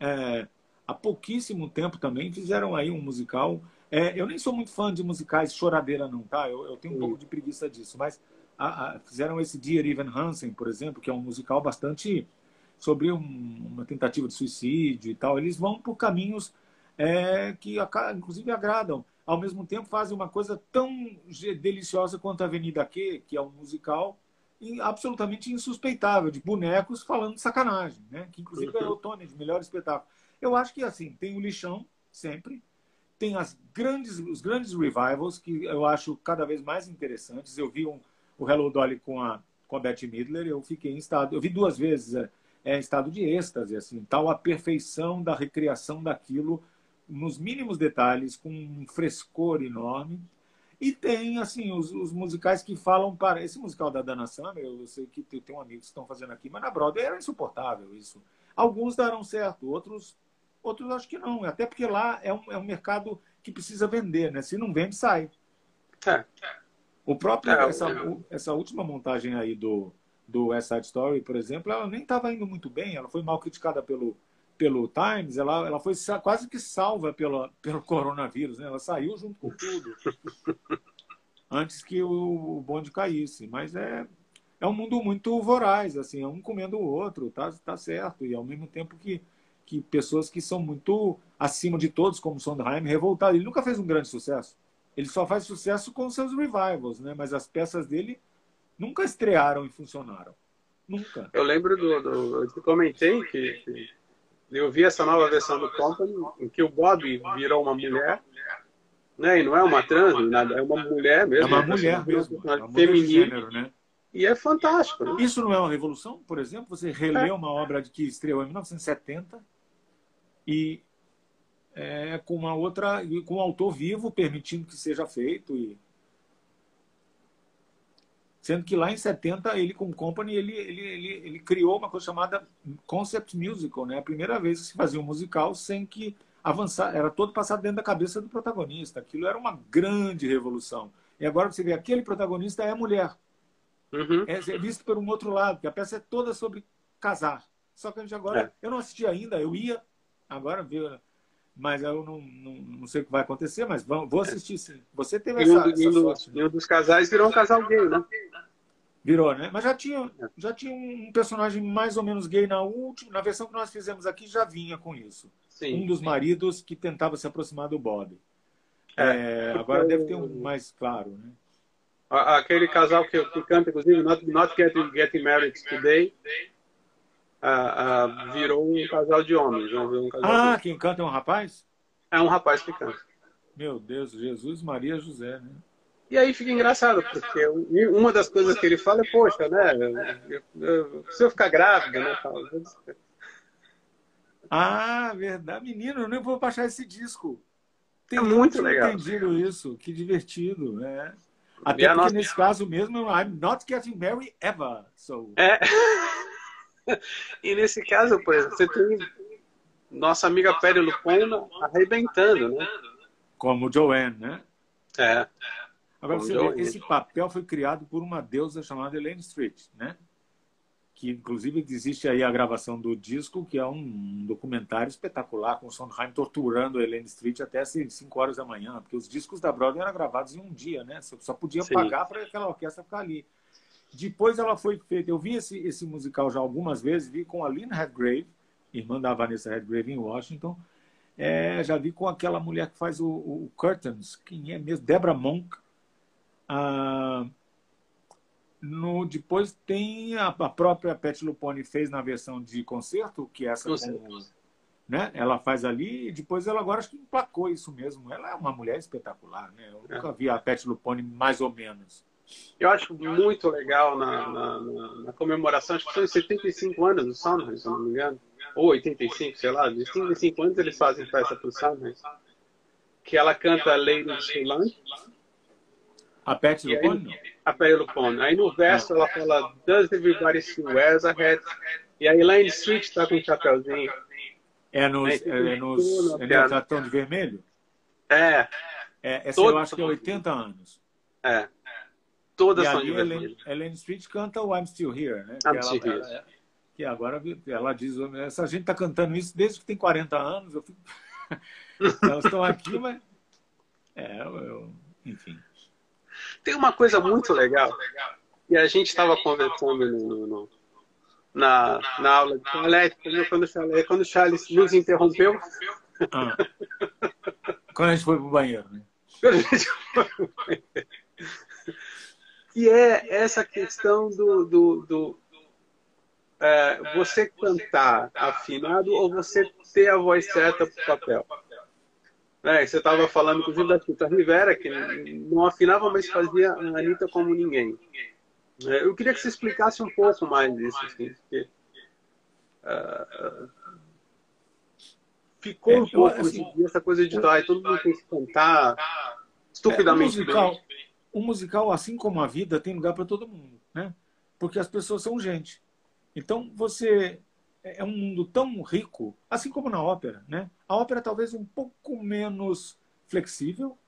[0.00, 0.48] É,
[0.84, 3.62] há pouquíssimo tempo também fizeram aí um musical.
[3.88, 6.50] É, eu nem sou muito fã de musicais choradeira, não, tá?
[6.50, 7.00] Eu, eu tenho um Sim.
[7.02, 8.20] pouco de preguiça disso, mas
[8.58, 12.26] a, a, fizeram esse Dear Evan Hansen, por exemplo, que é um musical bastante
[12.76, 15.38] sobre um, uma tentativa de suicídio e tal.
[15.38, 16.52] Eles vão por caminhos
[16.98, 17.76] é, que,
[18.12, 20.88] inclusive, agradam ao mesmo tempo fazem uma coisa tão
[21.60, 24.16] deliciosa quanto a Avenida Q, que é um musical
[24.80, 28.28] absolutamente insuspeitável, de bonecos falando sacanagem, né?
[28.32, 30.08] que inclusive ganhou o Tony de melhor espetáculo.
[30.40, 32.62] Eu acho que assim, tem o lixão, sempre,
[33.18, 37.58] tem as grandes, os grandes revivals, que eu acho cada vez mais interessantes.
[37.58, 37.98] Eu vi um,
[38.38, 41.48] o Hello Dolly com a, com a Bette Midler, eu fiquei em estado, eu vi
[41.48, 42.30] duas vezes, é,
[42.64, 46.62] é estado de êxtase, assim, tal a perfeição da recriação daquilo
[47.09, 50.20] nos mínimos detalhes, com um frescor enorme.
[50.80, 53.42] E tem, assim, os, os, musicais que falam para.
[53.42, 56.32] Esse musical da Dana Summer, eu sei que tem, tem um amigo que estão fazendo
[56.32, 58.22] aqui, mas na Broadway era insuportável isso.
[58.54, 60.16] Alguns darão certo, outros,
[60.62, 61.44] outros acho que não.
[61.44, 64.42] Até porque lá é um, é um mercado que precisa vender, né?
[64.42, 65.30] Se não vende, sai.
[66.07, 66.24] É.
[67.07, 67.86] O próprio, é, essa,
[68.28, 69.92] essa última montagem aí do,
[70.26, 73.38] do West Side Story, por exemplo, ela nem estava indo muito bem, ela foi mal
[73.38, 74.16] criticada pelo,
[74.57, 78.66] pelo Times, ela, ela foi quase que salva pelo, pelo coronavírus, né?
[78.66, 79.94] Ela saiu junto com tudo
[81.50, 83.46] antes que o, o bonde caísse.
[83.46, 84.07] Mas é,
[84.61, 88.24] é um mundo muito voraz, assim, é um comendo o outro, tá, tá certo.
[88.24, 89.20] E ao mesmo tempo que,
[89.64, 93.36] que pessoas que são muito acima de todos, como Sondheim, revoltadas.
[93.36, 94.57] Ele nunca fez um grande sucesso.
[94.96, 97.14] Ele só faz sucesso com seus revivals, né?
[97.16, 98.18] Mas as peças dele
[98.78, 100.34] nunca estrearam e funcionaram.
[100.88, 101.28] Nunca.
[101.32, 102.00] Eu lembro do.
[102.00, 103.90] do eu comentei que, que
[104.51, 108.22] eu vi essa nova versão do Company, em que o Bob virou uma mulher,
[109.18, 109.40] né?
[109.40, 111.44] E não é uma trans, nada, é uma mulher mesmo.
[111.44, 113.51] É uma mulher mesmo, é uma feminina.
[113.51, 113.70] né?
[114.12, 115.05] E é fantástico.
[115.05, 115.22] Né?
[115.22, 116.22] Isso não é uma revolução?
[116.26, 117.32] Por exemplo, você relê é.
[117.32, 119.44] uma obra de que estreou em 1970
[120.47, 120.82] e
[121.74, 125.78] é, com uma outra, com um autor vivo permitindo que seja feito e
[128.47, 131.90] Sendo que lá em 70, ele com o Company, ele, ele, ele, ele criou uma
[131.90, 132.47] coisa chamada
[132.86, 133.99] Concept Musical, né?
[133.99, 137.78] A primeira vez que se fazia um musical sem que avançar, era todo passado dentro
[137.78, 139.01] da cabeça do protagonista.
[139.01, 140.92] Aquilo era uma grande revolução.
[141.18, 143.16] E agora você vê, aquele protagonista é mulher.
[143.92, 144.24] Uhum.
[144.28, 146.64] É, é, visto por um outro lado, que a peça é toda sobre
[147.01, 147.44] casar.
[147.74, 148.53] Só que a gente agora, é.
[148.62, 149.82] eu não assisti ainda, eu ia,
[150.28, 151.01] agora ver,
[151.57, 154.82] mas eu não, não, não, sei o que vai acontecer, mas vou assistir sim.
[154.92, 156.30] Você teve essa, um, essa sorte.
[156.30, 156.42] Né?
[156.42, 158.04] E um dos casais virou um casal gay, né?
[159.02, 159.48] Virou, né?
[159.52, 163.46] Mas já tinha, já tinha um personagem mais ou menos gay na última, na versão
[163.46, 165.32] que nós fizemos aqui já vinha com isso.
[165.48, 166.04] Sim, um dos sim.
[166.04, 168.18] maridos que tentava se aproximar do Bob.
[168.96, 171.30] É, é, agora deve ter um mais claro, né?
[172.09, 176.14] Aquele casal que, que canta, inclusive, Not, not getting, getting Married Today,
[177.43, 179.72] uh, uh, virou um casal de homens.
[179.72, 180.62] Um casal ah, de...
[180.62, 181.64] quem canta é um rapaz?
[182.11, 182.99] É um rapaz que canta.
[183.57, 185.51] Meu Deus, Jesus, Maria, José, né?
[186.09, 187.49] E aí fica engraçado, porque
[187.89, 190.20] uma das coisas que ele fala é, poxa, né?
[190.28, 192.16] Eu, eu, se eu ficar grávida, né?
[194.49, 195.64] Ah, verdade.
[195.64, 197.43] Menino, eu nem vou baixar esse disco.
[198.09, 198.91] Tem é muito legal.
[198.91, 199.76] entendido isso.
[199.76, 201.12] Que divertido, né?
[201.64, 204.84] Até porque nesse caso mesmo, I'm not getting married ever.
[204.95, 205.32] So...
[205.37, 205.59] É.
[207.43, 208.99] e nesse caso, por exemplo, você tem
[209.91, 212.66] nossa amiga Perry Lupona arrebentando, né?
[213.39, 214.43] Como Joanne, né?
[214.99, 215.26] É.
[216.01, 219.97] Agora, você vê, esse papel foi criado por uma deusa chamada Elaine Street, né?
[220.95, 225.70] Que, inclusive, existe aí a gravação do disco, que é um documentário espetacular, com o
[225.70, 229.53] Sondheim torturando a Elaine Street até as 5 horas da manhã, porque os discos da
[229.53, 231.03] Broadway eram gravados em um dia, né?
[231.03, 231.74] Você só podia Sim.
[231.74, 233.26] pagar para aquela orquestra ficar ali.
[233.97, 235.11] Depois ela foi feita.
[235.11, 238.26] Eu vi esse, esse musical já algumas vezes, vi com a Lynn Redgrave,
[238.72, 240.57] irmã da Vanessa Redgrave em Washington.
[241.16, 244.84] É, já vi com aquela mulher que faz o, o Curtains, quem é mesmo?
[244.84, 245.57] Debra Monk.
[246.47, 247.26] Ah,
[248.61, 253.51] no, depois tem a, a própria Pet Lupone fez na versão de concerto, que é
[253.51, 254.18] essa com,
[254.88, 255.11] né?
[255.14, 258.12] Ela faz ali e depois ela agora acho que emplacou isso mesmo.
[258.12, 259.70] Ela é uma mulher espetacular, né?
[259.70, 259.94] Eu é.
[259.97, 262.05] nunca vi a Pet Lupone mais ou menos.
[262.58, 267.14] Eu acho muito legal na, na, na, na comemoração, acho que são 75 anos do
[267.14, 268.20] Soundhouse, se não me engano,
[268.54, 272.02] ou 85, sei lá, de 55 anos eles fazem festa pro Soundhouse,
[273.04, 274.76] que ela canta Lady of Land.
[276.24, 277.20] A Pet Lupone?
[277.44, 278.20] A Pet Lupone.
[278.20, 281.40] Aí no verso ela fala Does everybody see wears a hat?
[282.00, 283.92] E a Elaine Street tá com um chapéuzinho.
[284.72, 287.42] É nos, é, nos é no Tratão de Vermelho?
[288.08, 288.48] É.
[289.02, 290.80] é essa eu acho que é 80 anos.
[291.22, 291.48] É.
[292.37, 295.39] Todas e são ali, Ellen, Ellen Street canta o I'm Still Here, né?
[295.47, 296.24] I'm que, still ela, here.
[296.74, 300.55] que agora ela diz, essa gente está cantando isso desde que tem 40 anos.
[300.55, 300.78] Eu fico...
[302.03, 303.01] Elas estão aqui, mas.
[303.95, 304.70] É, eu...
[305.05, 305.39] enfim.
[306.45, 307.70] Tem uma coisa muito legal,
[308.49, 310.51] e a gente estava conversando no, no,
[311.34, 312.97] na, na aula de toalete,
[313.28, 315.39] quando o Charles, quando o Charles nos interrompeu.
[316.12, 316.37] Ah.
[317.74, 318.82] Quando a gente foi para o banheiro, né?
[319.20, 320.87] Quando a gente foi pro banheiro
[322.57, 325.18] que é essa questão do, do, do
[326.40, 329.44] é, você cantar afinado ou você
[329.74, 331.26] ter a voz certa para o papel.
[332.42, 337.07] É, você estava falando, inclusive, da Tita Rivera, que não afinava, mas fazia a Anitta
[337.09, 337.78] como ninguém.
[338.66, 340.82] É, eu queria que você explicasse um pouco mais isso.
[340.86, 341.48] Assim, porque,
[342.64, 343.50] uh,
[345.42, 348.76] ficou é, um pouco assim, essa coisa de ah, todo mundo tem que cantar
[349.52, 350.86] estupidamente é, musical, bem
[351.16, 353.94] o musical, assim como a vida, tem lugar para todo mundo, né?
[354.38, 355.62] Porque as pessoas são gente.
[356.14, 357.18] Então, você
[357.64, 360.50] é um mundo tão rico, assim como na ópera, né?
[360.68, 363.78] A ópera talvez um pouco menos flexível,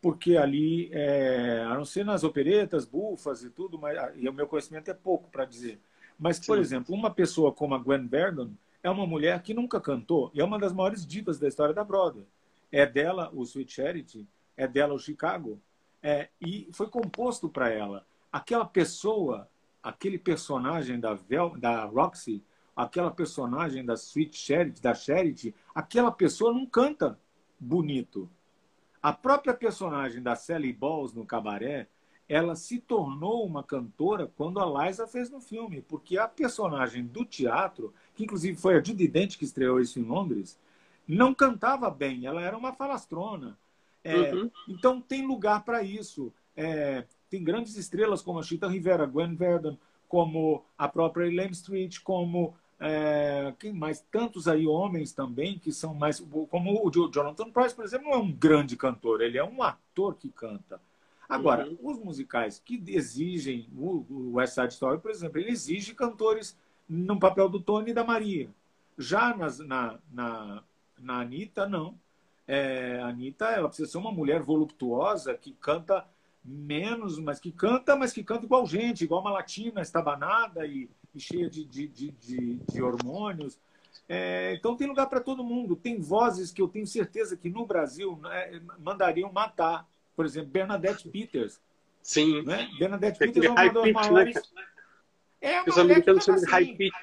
[0.00, 4.46] porque ali, é, a não ser nas operetas, bufas e tudo, mas, e o meu
[4.46, 5.80] conhecimento é pouco para dizer.
[6.16, 6.62] Mas, por Sim.
[6.62, 8.52] exemplo, uma pessoa como a Gwen Verdon
[8.84, 11.82] é uma mulher que nunca cantou e é uma das maiores divas da história da
[11.82, 12.24] Broadway.
[12.70, 15.60] É dela o Sweet Charity, é dela o Chicago,
[16.02, 18.06] é, e foi composto para ela.
[18.32, 19.48] Aquela pessoa,
[19.82, 22.42] aquele personagem da, Vel, da Roxy,
[22.76, 27.18] aquela personagem da Sweet Charity, da Charity, aquela pessoa não canta
[27.58, 28.30] bonito.
[29.02, 31.88] A própria personagem da Sally Balls no Cabaré,
[32.28, 37.24] ela se tornou uma cantora quando a Liza fez no filme, porque a personagem do
[37.24, 40.58] teatro, que inclusive foi a Judy Dent que estreou isso em Londres,
[41.06, 43.58] não cantava bem, ela era uma falastrona.
[44.04, 44.50] É, uhum.
[44.68, 46.32] Então tem lugar para isso.
[46.56, 49.76] É, tem grandes estrelas como a Chita Rivera, Gwen Verdon,
[50.08, 54.00] como a própria Elaine Street, como é, quem mais?
[54.10, 56.20] Tantos aí homens também que são mais.
[56.48, 60.14] Como o Jonathan Price, por exemplo, não é um grande cantor, ele é um ator
[60.14, 60.80] que canta.
[61.28, 61.76] Agora, uhum.
[61.82, 66.56] os musicais que exigem, o West Side Story, por exemplo, ele exige cantores
[66.88, 68.48] no papel do Tony e da Maria.
[68.96, 70.62] Já nas, na, na,
[70.98, 71.94] na Anitta, não.
[72.48, 76.04] É, a Anitta, ela precisa ser uma mulher voluptuosa que canta
[76.42, 81.20] menos, mas que canta, mas que canta igual gente, igual uma latina, estabanada e, e
[81.20, 83.58] cheia de, de, de, de, de hormônios.
[84.08, 85.76] É, então tem lugar para todo mundo.
[85.76, 89.86] Tem vozes que eu tenho certeza que no Brasil né, mandariam matar.
[90.16, 91.60] Por exemplo, Bernadette Peters.
[92.02, 92.42] Sim.
[92.42, 92.66] Né?
[92.78, 94.32] Bernadette Peters é uma das né?
[95.40, 96.94] É Os americanos chamam de high pitch.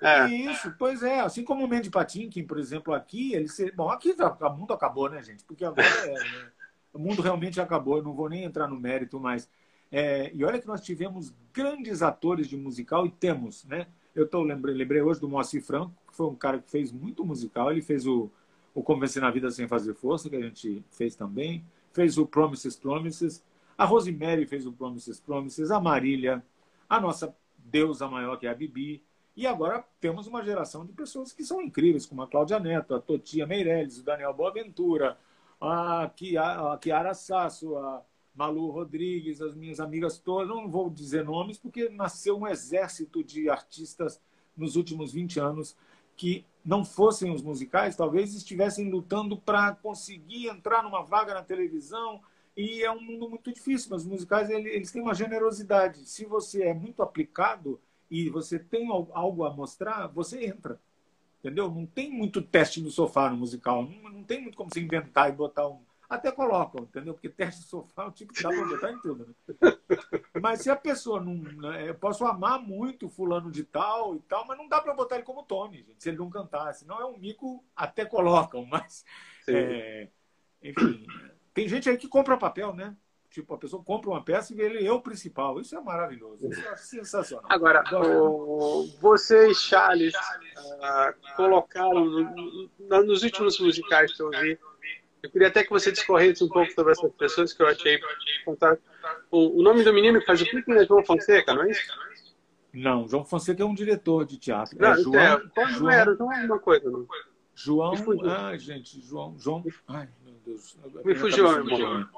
[0.00, 0.26] É.
[0.28, 1.20] Isso, pois é.
[1.20, 3.70] Assim como o Mandy Patinkin, por exemplo, aqui, ele se...
[3.72, 5.44] bom, aqui o mundo acabou, né, gente?
[5.44, 6.50] Porque agora é, né?
[6.92, 7.98] o mundo realmente acabou.
[7.98, 9.48] Eu não vou nem entrar no mérito, mas
[9.90, 10.30] é...
[10.34, 13.86] e olha que nós tivemos grandes atores de musical e temos, né?
[14.14, 17.24] Eu tô lembrei, lembrei hoje do Moacir Franco, que foi um cara que fez muito
[17.24, 17.70] musical.
[17.70, 18.30] Ele fez o
[18.74, 21.64] o Convencer na Vida Sem Fazer Força, que a gente fez também.
[21.92, 23.44] Fez o Promises Promises.
[23.76, 25.70] A Rosemary fez o Promises Promises.
[25.70, 26.42] A Marília.
[26.88, 27.34] A nossa
[27.64, 29.02] deusa maior que é a Bibi.
[29.34, 33.00] E agora temos uma geração de pessoas que são incríveis, como a Cláudia Neto, a
[33.00, 35.16] Totia Meirelles, o Daniel Boaventura,
[35.60, 36.10] a
[36.80, 38.02] Kiara Sasso, a
[38.34, 40.48] Malu Rodrigues, as minhas amigas todas.
[40.48, 44.20] Não vou dizer nomes, porque nasceu um exército de artistas
[44.56, 45.76] nos últimos 20 anos
[46.14, 52.20] que não fossem os musicais, talvez estivessem lutando para conseguir entrar numa vaga na televisão.
[52.56, 56.04] E é um mundo muito difícil, mas os musicais eles têm uma generosidade.
[56.06, 57.80] Se você é muito aplicado
[58.10, 60.78] e você tem algo a mostrar, você entra.
[61.40, 61.70] Entendeu?
[61.70, 63.82] Não tem muito teste no sofá no musical.
[63.82, 65.80] Não, não tem muito como você inventar e botar um.
[66.08, 67.14] Até colocam, entendeu?
[67.14, 69.26] Porque teste de sofá é um tipo que dá para botar em tudo.
[69.26, 69.78] Né?
[70.40, 71.34] Mas se a pessoa não.
[71.34, 75.16] Né, eu posso amar muito fulano de tal e tal, mas não dá para botar
[75.16, 76.74] ele como Tony, gente, se ele não cantar.
[76.74, 79.04] Senão é um mico, até colocam, mas.
[79.48, 80.08] É,
[80.62, 81.06] enfim.
[81.54, 82.96] Tem gente aí que compra papel, né?
[83.32, 85.58] Tipo, a pessoa compra uma peça e vê ele é o principal.
[85.58, 86.46] Isso é maravilhoso.
[86.46, 87.46] Isso é sensacional.
[87.48, 88.86] Agora, o...
[89.00, 94.58] vocês, Charles, uh, colocaram no, no, nos últimos musicais que eu vi.
[95.22, 97.98] Eu queria até que você discorresse um pouco sobre essas pessoas que eu achei
[98.44, 98.86] fantástico.
[99.30, 101.82] O, o nome do menino que faz o clipe é João Fonseca, não é isso?
[102.72, 104.76] Não, João Fonseca é um diretor de teatro.
[104.78, 107.06] Não, é João, é, João, era, não é uma coisa, não.
[107.54, 107.94] João,
[108.24, 110.08] ah, gente, João, João, ai,
[110.44, 110.76] Deus.
[111.04, 112.08] Me fugiu, meu irmão.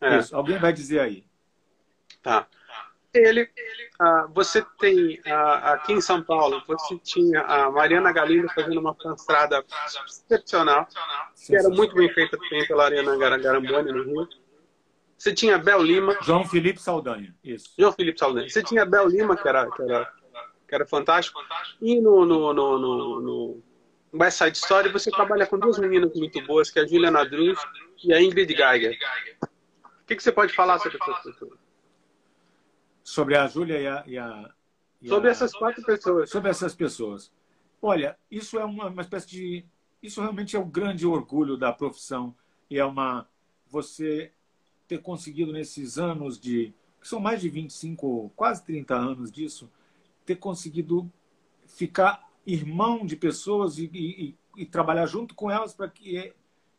[0.00, 0.18] É.
[0.18, 1.24] Isso, alguém vai dizer aí.
[2.22, 2.46] Tá.
[3.14, 3.48] Ele,
[3.98, 8.94] ah, você tem ah, aqui em São Paulo, você tinha a Mariana Galindo fazendo uma
[9.14, 9.64] estrada
[10.06, 10.86] excepcional,
[11.34, 14.28] que era muito bem feita também pela Ariana Garamboni no Rio.
[15.16, 16.18] Você tinha Bel Lima.
[16.20, 17.72] João Felipe Saldanha, isso.
[17.78, 18.48] João Felipe Saldanha.
[18.48, 20.12] Você tinha Bel Lima, que era, que era,
[20.68, 21.40] que era fantástico.
[21.80, 23.62] E no, no, no, no
[24.18, 27.58] West Side Story você trabalha com duas meninas muito boas, que é a Juliana Druz
[28.02, 28.96] e a Ingrid Geiger.
[29.42, 31.58] O que, que você pode falar sobre essas pessoas?
[33.02, 34.50] Sobre a Júlia e a, e a
[35.00, 35.32] e sobre a...
[35.32, 36.30] essas quatro pessoas.
[36.30, 37.32] Sobre essas pessoas.
[37.80, 39.64] Olha, isso é uma, uma espécie de.
[40.02, 42.34] Isso realmente é o um grande orgulho da profissão.
[42.70, 43.28] E é uma.
[43.68, 44.32] Você
[44.88, 46.72] ter conseguido nesses anos de.
[47.00, 49.70] que são mais de 25, quase 30 anos disso,
[50.24, 51.10] ter conseguido
[51.66, 56.32] ficar irmão de pessoas e, e, e trabalhar junto com elas para que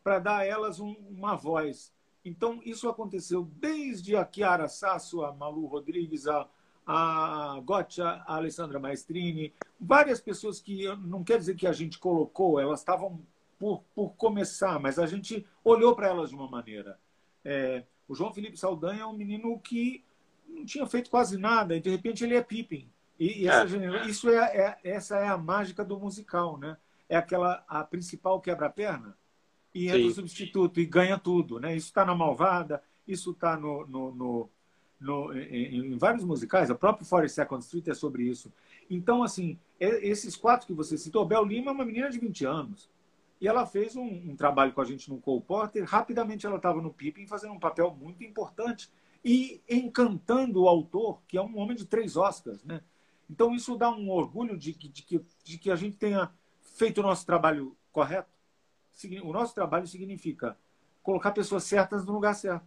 [0.03, 1.93] para dar a elas um, uma voz
[2.28, 6.45] então, isso aconteceu desde a Chiara Sasso, a Malu Rodrigues, a,
[6.86, 12.59] a Gotcha, a Alessandra Maestrini, várias pessoas que não quer dizer que a gente colocou,
[12.59, 13.22] elas estavam
[13.57, 16.99] por, por começar, mas a gente olhou para elas de uma maneira.
[17.45, 20.03] É, o João Felipe Saldanha é um menino que
[20.45, 22.89] não tinha feito quase nada, e de repente ele é Pippin.
[23.20, 24.07] E, e essa, é.
[24.07, 26.78] isso é, é, essa é a mágica do musical, né?
[27.09, 29.18] É aquela a principal quebra-perna
[29.74, 31.59] e entra o substituto e ganha tudo.
[31.59, 31.76] Né?
[31.76, 34.49] Isso está na Malvada, isso está no, no, no,
[34.99, 38.51] no em, em, vários musicais, a própria Forest Second Street é sobre isso.
[38.89, 42.45] Então, assim, é, esses quatro que você citou, Bel Lima é uma menina de 20
[42.45, 42.89] anos.
[43.39, 45.84] E ela fez um, um trabalho com a gente no Cole Porter.
[45.84, 48.89] Rapidamente ela estava no Pippin fazendo um papel muito importante
[49.24, 52.63] e encantando o autor, que é um homem de três Oscars.
[52.63, 52.82] Né?
[53.30, 57.03] Então isso dá um orgulho de, de, de, de que a gente tenha feito o
[57.03, 58.38] nosso trabalho correto
[59.23, 60.57] o nosso trabalho significa
[61.03, 62.65] colocar pessoas certas no lugar certo.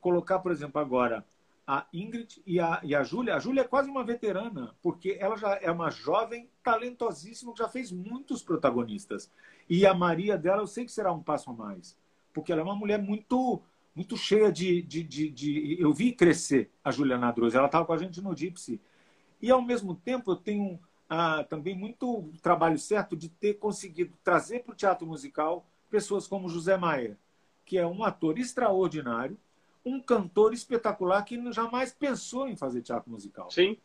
[0.00, 1.24] Colocar, por exemplo, agora
[1.66, 3.36] a Ingrid e a, e a Júlia.
[3.36, 7.68] A Júlia é quase uma veterana, porque ela já é uma jovem talentosíssima que já
[7.68, 9.30] fez muitos protagonistas.
[9.68, 11.96] E a Maria dela, eu sei que será um passo a mais,
[12.32, 13.62] porque ela é uma mulher muito
[13.94, 15.76] muito cheia de, de, de, de...
[15.78, 18.80] eu vi crescer a Juliana Druz, ela estava com a gente no Gypsy.
[19.42, 24.60] E, ao mesmo tempo, eu tenho ah, também muito trabalho certo de ter conseguido trazer
[24.60, 27.18] para o teatro musical pessoas como José Maia,
[27.66, 29.36] que é um ator extraordinário,
[29.84, 33.50] um cantor espetacular que jamais pensou em fazer teatro musical.
[33.50, 33.76] Sim.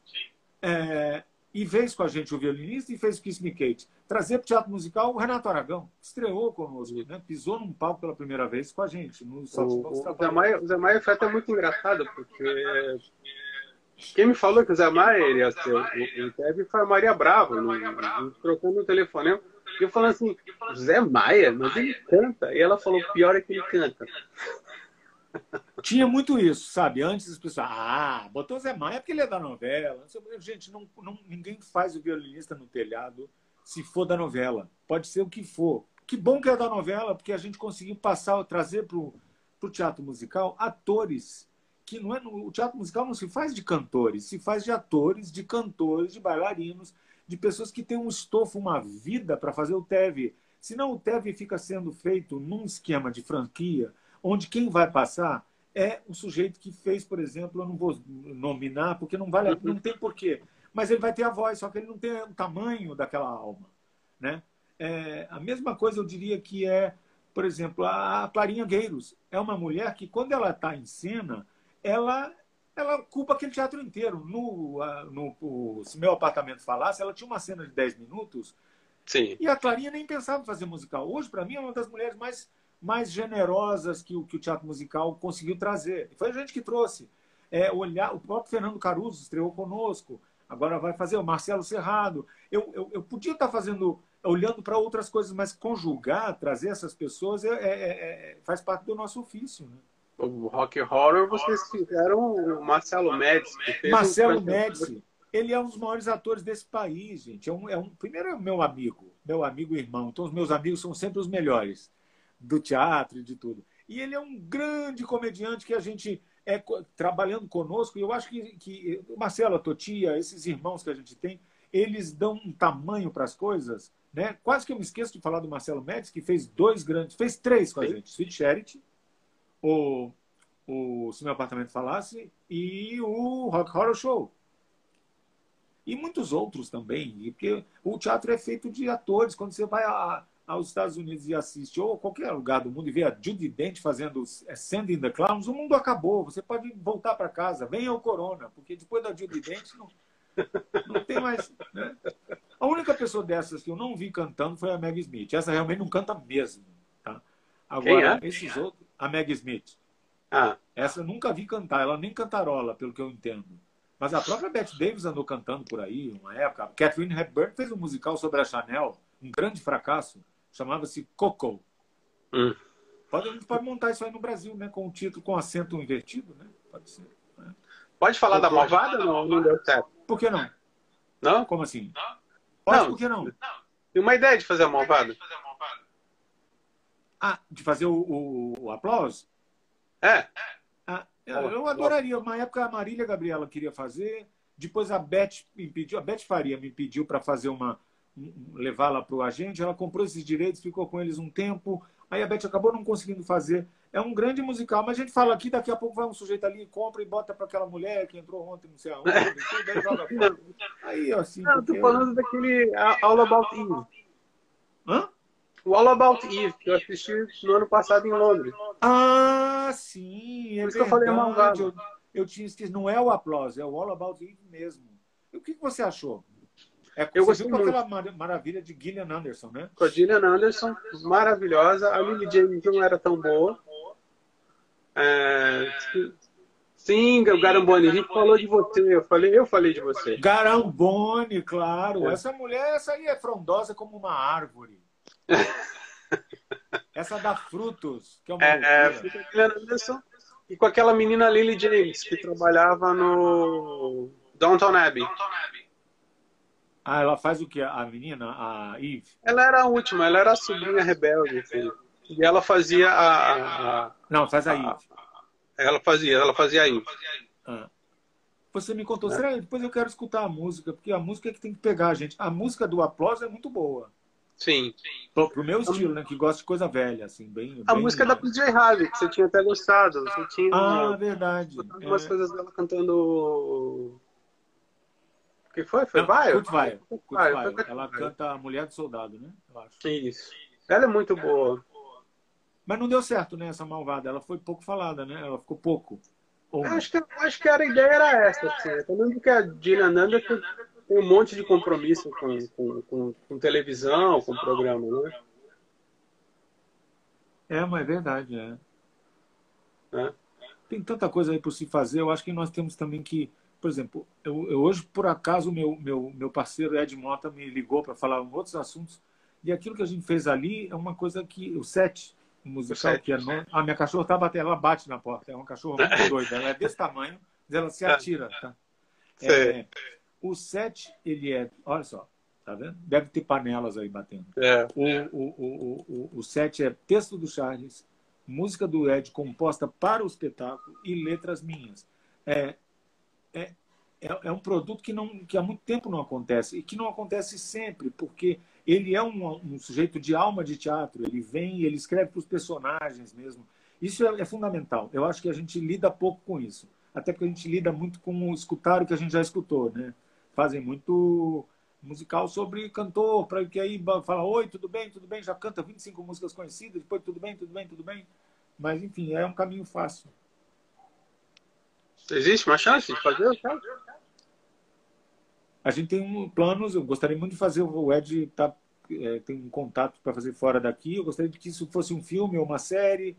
[0.62, 3.88] É, e fez com a gente o violinista e fez o Kiss Me Kate.
[4.08, 7.22] Trazer para o teatro musical o Renato Aragão, estreou conosco, né?
[7.28, 9.26] pisou num palco pela primeira vez com a gente.
[9.26, 13.00] No o, o, Zé Maia, o Zé Maia foi até muito engraçado, porque
[13.98, 17.14] quem me falou que o Zé Maia iria ser o, o Kevin foi a Maria
[17.14, 19.42] Bravo, no, no, trocando o telefonema.
[19.80, 20.38] E eu falando assim,
[20.76, 22.54] Zé Maia, mas ele canta.
[22.54, 24.06] E ela falou, pior é que ele canta.
[25.82, 27.02] Tinha muito isso, sabe?
[27.02, 30.06] Antes as pessoas, ah, botou o Zé Maia porque ele é da novela.
[30.40, 33.30] Gente, não, não, ninguém faz o violinista no telhado
[33.64, 34.70] se for da novela.
[34.88, 35.86] Pode ser o que for.
[36.06, 40.04] Que bom que é da novela, porque a gente conseguiu passar, trazer para o teatro
[40.04, 41.47] musical atores
[41.88, 45.32] que não é o teatro musical não se faz de cantores, se faz de atores,
[45.32, 46.94] de cantores, de bailarinos,
[47.26, 50.36] de pessoas que têm um estofo, uma vida para fazer o TEV.
[50.60, 56.02] Senão o TEV fica sendo feito num esquema de franquia, onde quem vai passar é
[56.08, 59.98] o sujeito que fez, por exemplo, eu não vou nominar, porque não vale, não tem
[59.98, 60.42] porquê,
[60.74, 63.70] mas ele vai ter a voz, só que ele não tem o tamanho daquela alma,
[64.20, 64.44] né?
[64.78, 66.94] É, a mesma coisa eu diria que é,
[67.34, 71.48] por exemplo, a Clarinha Gueiros é uma mulher que quando ela está em cena
[71.84, 72.34] ela
[72.76, 74.24] ela ocupa aquele teatro inteiro.
[74.26, 74.80] No,
[75.12, 78.56] no, no, se meu apartamento falasse, ela tinha uma cena de 10 minutos.
[79.06, 79.36] Sim.
[79.40, 81.10] E a Clarinha nem pensava em fazer musical.
[81.12, 82.50] Hoje, para mim, é uma das mulheres mais,
[82.82, 86.12] mais generosas que o, que o teatro musical conseguiu trazer.
[86.18, 87.10] Foi a gente que trouxe.
[87.50, 90.22] É, olhar, o próprio Fernando Caruso estreou conosco.
[90.48, 92.28] Agora vai fazer o Marcelo Serrado.
[92.52, 97.44] Eu, eu, eu podia estar fazendo, olhando para outras coisas, mas conjugar, trazer essas pessoas
[97.44, 97.90] é, é,
[98.34, 99.66] é, faz parte do nosso ofício.
[99.68, 99.78] Né?
[100.18, 103.56] O Rock Horror, vocês fizeram o Marcelo Médici.
[103.90, 104.44] Marcelo um...
[104.44, 107.50] Médici, ele é um dos maiores atores desse país, gente.
[107.50, 110.10] É um, é um, primeiro é meu amigo, meu amigo e irmão.
[110.10, 111.92] Então, os meus amigos são sempre os melhores
[112.40, 113.64] do teatro e de tudo.
[113.88, 116.62] E ele é um grande comediante que a gente é
[116.96, 117.98] trabalhando conosco.
[117.98, 121.40] E eu acho que, que Marcelo, a Totia, esses irmãos que a gente tem,
[121.72, 123.92] eles dão um tamanho para as coisas.
[124.14, 124.38] Né?
[124.44, 127.38] Quase que eu me esqueço de falar do Marcelo Médici, que fez dois grandes, fez
[127.38, 128.82] três com a gente: Sweet Charity,
[129.62, 130.12] o,
[130.68, 134.32] o Se Meu Apartamento Falasse e o Rock Horror Show.
[135.86, 139.34] E muitos outros também, porque o teatro é feito de atores.
[139.34, 142.92] Quando você vai a, aos Estados Unidos e assiste, ou qualquer lugar do mundo, e
[142.92, 146.26] vê a Judy Dent fazendo é, Sending the Clowns, o mundo acabou.
[146.26, 149.88] Você pode voltar para casa, venha o Corona, porque depois da Judy Dent não,
[150.88, 151.54] não tem mais.
[151.74, 151.96] Né?
[152.60, 155.34] A única pessoa dessas que eu não vi cantando foi a Meg Smith.
[155.34, 156.64] Essa realmente não canta mesmo.
[157.04, 157.22] Tá?
[157.70, 158.28] Agora, é?
[158.28, 159.78] esses outros a Meg Smith.
[160.32, 160.58] Ah.
[160.76, 163.46] Essa eu nunca vi cantar, ela nem cantarola, pelo que eu entendo.
[164.00, 166.66] Mas a própria Bette Davis andou cantando por aí, uma época.
[166.66, 171.64] A Catherine Hepburn fez um musical sobre a Chanel, um grande fracasso, chamava-se Coco.
[172.32, 172.54] Hum.
[173.10, 174.70] Pode, a gente pode montar isso aí no Brasil, né?
[174.70, 176.46] Com o título com acento invertido, né?
[176.70, 177.10] Pode ser.
[177.38, 177.56] Né?
[177.98, 178.50] Pode falar Coco.
[178.50, 179.26] da malvada não?
[179.26, 179.90] Não deu certo.
[180.06, 180.48] Por que não?
[181.20, 181.46] Não?
[181.46, 181.92] Como assim?
[182.64, 182.90] Pode, não.
[182.90, 183.32] por que não?
[183.94, 185.18] Tem uma ideia de fazer a malvada?
[187.20, 189.28] Ah, de fazer o, o, o aplauso?
[190.02, 190.28] É.
[190.86, 192.18] Ah, eu, eu adoraria.
[192.18, 196.58] Uma época a Marília Gabriela queria fazer, depois a Beth me pediu, a Beth Faria
[196.58, 197.80] me pediu para fazer uma
[198.54, 202.28] levá-la para o agente, ela comprou esses direitos, ficou com eles um tempo, aí a
[202.28, 203.68] Beth acabou não conseguindo fazer.
[203.94, 206.46] É um grande musical, mas a gente fala aqui, daqui a pouco vai um sujeito
[206.46, 209.12] ali, compra e bota para aquela mulher que entrou ontem, não sei aonde,
[209.50, 210.38] tudo, aí joga fora.
[210.84, 211.42] Aí, assim.
[211.42, 211.74] Não, porque...
[211.74, 213.88] tô falando daquele All About.
[215.68, 217.14] O All About Eve, que eu assisti
[217.44, 218.54] no ano passado em Londres.
[218.80, 221.76] Ah, sim, é Por isso que eu falei malvado.
[222.14, 224.88] Eu, eu tinha esquecido, não é o Applause, é o All About Eve mesmo.
[225.34, 226.24] E o que você achou?
[226.96, 229.70] É, eu gostei com aquela maravilha de Gillian Anderson, né?
[229.76, 231.94] Com a Gillian Anderson, maravilhosa.
[231.94, 233.60] A Lily James não era tão boa.
[234.96, 235.70] É...
[236.78, 238.96] Sim, o Garamboni, a gente falou de você.
[238.96, 240.16] Eu falei, eu falei de você.
[240.16, 242.10] Garamboni, claro.
[242.10, 242.14] É.
[242.14, 244.87] Essa mulher, essa aí é frondosa como uma árvore.
[246.96, 249.02] Essa da Frutos, que é uma é, é
[250.50, 255.06] e com aquela menina Lily James, que trabalhava no Downton Abbey.
[256.86, 257.62] Ah, ela faz o que?
[257.62, 259.04] A menina, a Eve?
[259.22, 261.40] Ela era a última, ela era a sobrinha rebelde.
[261.40, 261.70] Assim.
[262.10, 264.88] E ela fazia a, a, Não, faz a, a Eve.
[265.58, 266.86] Ela fazia, ela fazia a Eve.
[267.46, 267.70] Ah.
[268.54, 269.16] Você me contou, é.
[269.16, 269.36] será?
[269.36, 272.16] Depois eu quero escutar a música, porque a música é que tem que pegar, gente.
[272.18, 273.92] A música do Aplauso é muito boa.
[274.38, 274.74] Sim.
[275.16, 276.04] Pro, pro meu estilo, né?
[276.04, 277.64] Que gosta de coisa velha, assim, bem.
[277.66, 280.04] A bem música da PJ Harvey, que você tinha até gostado.
[280.04, 281.58] Você tinha, ah, verdade.
[281.58, 282.08] Algumas é.
[282.08, 284.00] coisas dela cantando.
[285.50, 285.88] O que foi?
[285.88, 286.40] Foi Vai?
[286.42, 286.80] Vai.
[287.68, 289.34] Ela canta Mulher do Soldado, né?
[289.50, 289.88] Eu acho.
[289.88, 290.32] Isso.
[290.70, 291.66] Ela é muito boa.
[292.64, 293.48] Mas não deu certo, né?
[293.48, 294.08] Essa malvada.
[294.08, 295.20] Ela foi pouco falada, né?
[295.20, 296.00] Ela ficou pouco.
[296.66, 298.86] Acho que, acho que era, a ideia era essa, assim.
[298.86, 300.22] Também que a Gina Nanda
[300.88, 305.20] tem um monte de compromisso com, com, com, com televisão, com programa, né?
[307.50, 308.58] É, mas é verdade, é.
[309.94, 310.14] é.
[310.70, 312.02] Tem tanta coisa aí por se fazer.
[312.02, 313.32] Eu acho que nós temos também que,
[313.62, 317.82] por exemplo, eu, eu hoje, por acaso, meu, meu, meu parceiro Ed Mota me ligou
[317.82, 319.02] para falar em outros assuntos.
[319.44, 321.56] E aquilo que a gente fez ali é uma coisa que.
[321.56, 323.18] O set musical, o que é.
[323.18, 323.46] No...
[323.52, 325.32] A minha cachorra tá batendo, ela bate na porta.
[325.32, 326.36] É uma cachorra muito doida.
[326.36, 327.18] Ela é desse tamanho,
[327.48, 328.30] mas ela se atira.
[328.42, 328.56] Tá?
[329.22, 329.66] É,
[330.22, 331.50] o set, ele é.
[331.66, 332.10] Olha só,
[332.46, 332.78] tá vendo?
[332.86, 334.26] Deve ter panelas aí batendo.
[334.38, 334.68] É.
[334.76, 337.86] O, o, o, o, o set é texto do Charles,
[338.26, 341.86] música do Ed composta para o espetáculo e letras minhas.
[342.26, 342.56] É,
[343.34, 343.54] é,
[344.02, 346.88] é, é, um produto que, não, que há muito tempo não acontece e que não
[346.88, 351.04] acontece sempre, porque ele é um, um sujeito de alma de teatro.
[351.04, 353.48] Ele vem e ele escreve para os personagens mesmo.
[353.82, 354.90] Isso é, é fundamental.
[354.92, 356.68] Eu acho que a gente lida pouco com isso.
[356.94, 359.94] Até porque a gente lida muito com escutar o que a gente já escutou, né?
[360.38, 361.44] Fazem muito
[361.82, 366.04] musical sobre cantor, para que aí fala, oi, tudo bem, tudo bem, já canta 25
[366.04, 368.06] músicas conhecidas, depois tudo bem, tudo bem, tudo bem.
[368.60, 370.12] Mas, enfim, é um caminho fácil.
[372.12, 373.28] Existe uma chance de fazer?
[375.64, 378.56] A gente tem um, planos, eu gostaria muito de fazer, o Ed tá,
[378.92, 382.38] é, tem um contato para fazer fora daqui, eu gostaria que isso fosse um filme
[382.38, 383.18] ou uma série,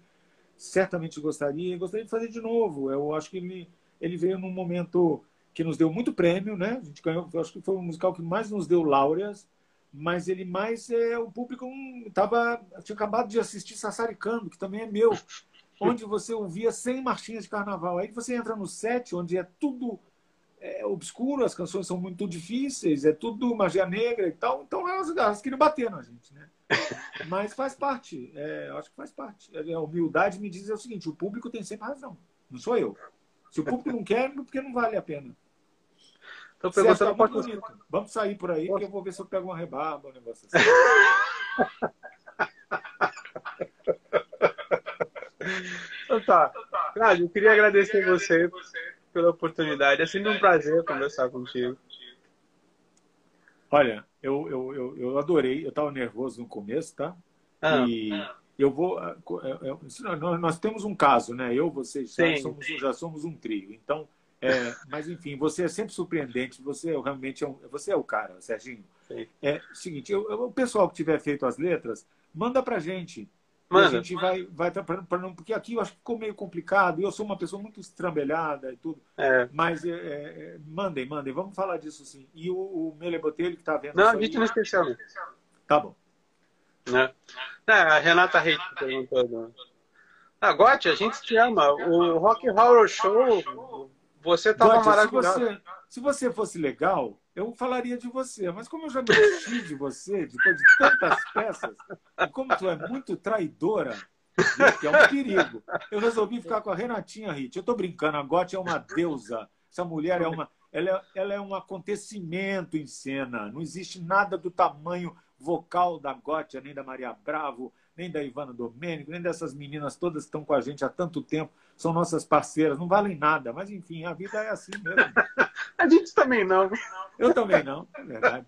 [0.56, 2.92] certamente gostaria, gostaria de fazer de novo.
[2.92, 3.68] Eu acho que ele,
[4.00, 6.78] ele veio num momento que nos deu muito prêmio, né?
[6.80, 9.48] A gente ganhou, acho que foi o musical que mais nos deu laureas,
[9.92, 14.82] mas ele mais é o público um, tava tinha acabado de assistir Sassaricando, que também
[14.82, 15.10] é meu,
[15.80, 17.98] onde você ouvia 100 marchinhas de carnaval.
[17.98, 19.98] Aí você entra no set, onde é tudo
[20.60, 24.62] é obscuro, as canções são muito difíceis, é tudo magia negra e tal.
[24.62, 26.48] Então elas, elas queriam bater na gente, né?
[27.28, 29.50] Mas faz parte, é, acho que faz parte.
[29.56, 32.16] A humildade me diz é o seguinte: o público tem sempre razão,
[32.50, 32.96] não sou eu.
[33.50, 35.36] Se o público não quer, é porque não vale a pena.
[36.56, 37.32] Então, perguntando pode...
[37.32, 37.62] bonito.
[37.88, 40.48] Vamos sair por aí, que eu vou ver se eu pego uma rebarba, um negócio
[40.52, 40.58] assim.
[46.04, 46.52] então tá.
[46.94, 48.50] Cláudio, eu queria agradecer você
[49.12, 50.02] pela oportunidade.
[50.02, 51.78] É sempre um prazer conversar contigo.
[53.70, 55.64] Olha, eu, eu, eu, eu adorei.
[55.64, 57.14] Eu estava nervoso no começo, tá?
[57.60, 57.84] Ah.
[57.86, 58.10] E
[58.58, 58.98] eu vou.
[59.62, 59.80] Eu,
[60.38, 61.54] nós temos um caso, né?
[61.54, 63.72] Eu, você já somos, já somos um trio.
[63.72, 64.08] Então,
[64.40, 66.60] é, mas enfim, você é sempre surpreendente.
[66.62, 68.84] Você é realmente é um, você é o cara, Serginho.
[69.06, 69.26] Sim.
[69.40, 73.28] É seguinte, eu, o pessoal que tiver feito as letras, manda pra gente.
[73.70, 73.86] Manda.
[73.86, 77.00] a gente vai, vai para não, porque aqui eu acho que ficou meio complicado.
[77.00, 79.00] Eu sou uma pessoa muito estrambelhada e tudo.
[79.16, 79.48] É.
[79.52, 81.34] Mas é, é, mandem, mandem.
[81.34, 82.26] Vamos falar disso sim.
[82.34, 83.94] E o, o Mele Botelho que está vendo.
[83.94, 84.96] Não, a gente aí, não esqueceu.
[85.66, 85.94] Tá bom.
[86.90, 87.12] Né?
[87.66, 89.28] É, a Renata Reis perguntou.
[89.28, 89.50] Né?
[90.40, 91.70] Ah, Gotti, a gente te ama.
[91.72, 93.90] O Rock Horror Show,
[94.22, 95.32] você estava maravilhoso.
[95.32, 98.50] Se você, se você fosse legal, eu falaria de você.
[98.50, 101.76] Mas como eu já me enchi de você, depois de tantas peças,
[102.18, 103.96] e como tu é muito traidora,
[104.80, 107.56] que é um perigo, eu resolvi ficar com a Renatinha Rit.
[107.56, 109.48] Eu estou brincando, a Gotti é uma deusa.
[109.70, 110.48] Essa mulher é uma.
[110.70, 113.50] Ela é, ela é um acontecimento em cena.
[113.50, 118.52] Não existe nada do tamanho vocal da Gotti, nem da Maria Bravo, nem da Ivana
[118.52, 122.24] Domênico, nem dessas meninas todas que estão com a gente há tanto tempo, são nossas
[122.24, 125.00] parceiras, não valem nada, mas enfim, a vida é assim mesmo.
[125.78, 126.70] a gente também não.
[127.18, 128.46] Eu também não, é verdade.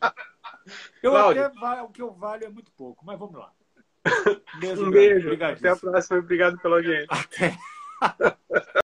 [1.02, 1.44] Eu Cláudio.
[1.44, 3.52] até o que eu valho é muito pouco, mas vamos lá.
[4.60, 5.32] Beijo, um beijo.
[5.32, 6.18] Até a próxima.
[6.18, 7.08] Obrigado pela audiência.
[7.10, 7.56] Até.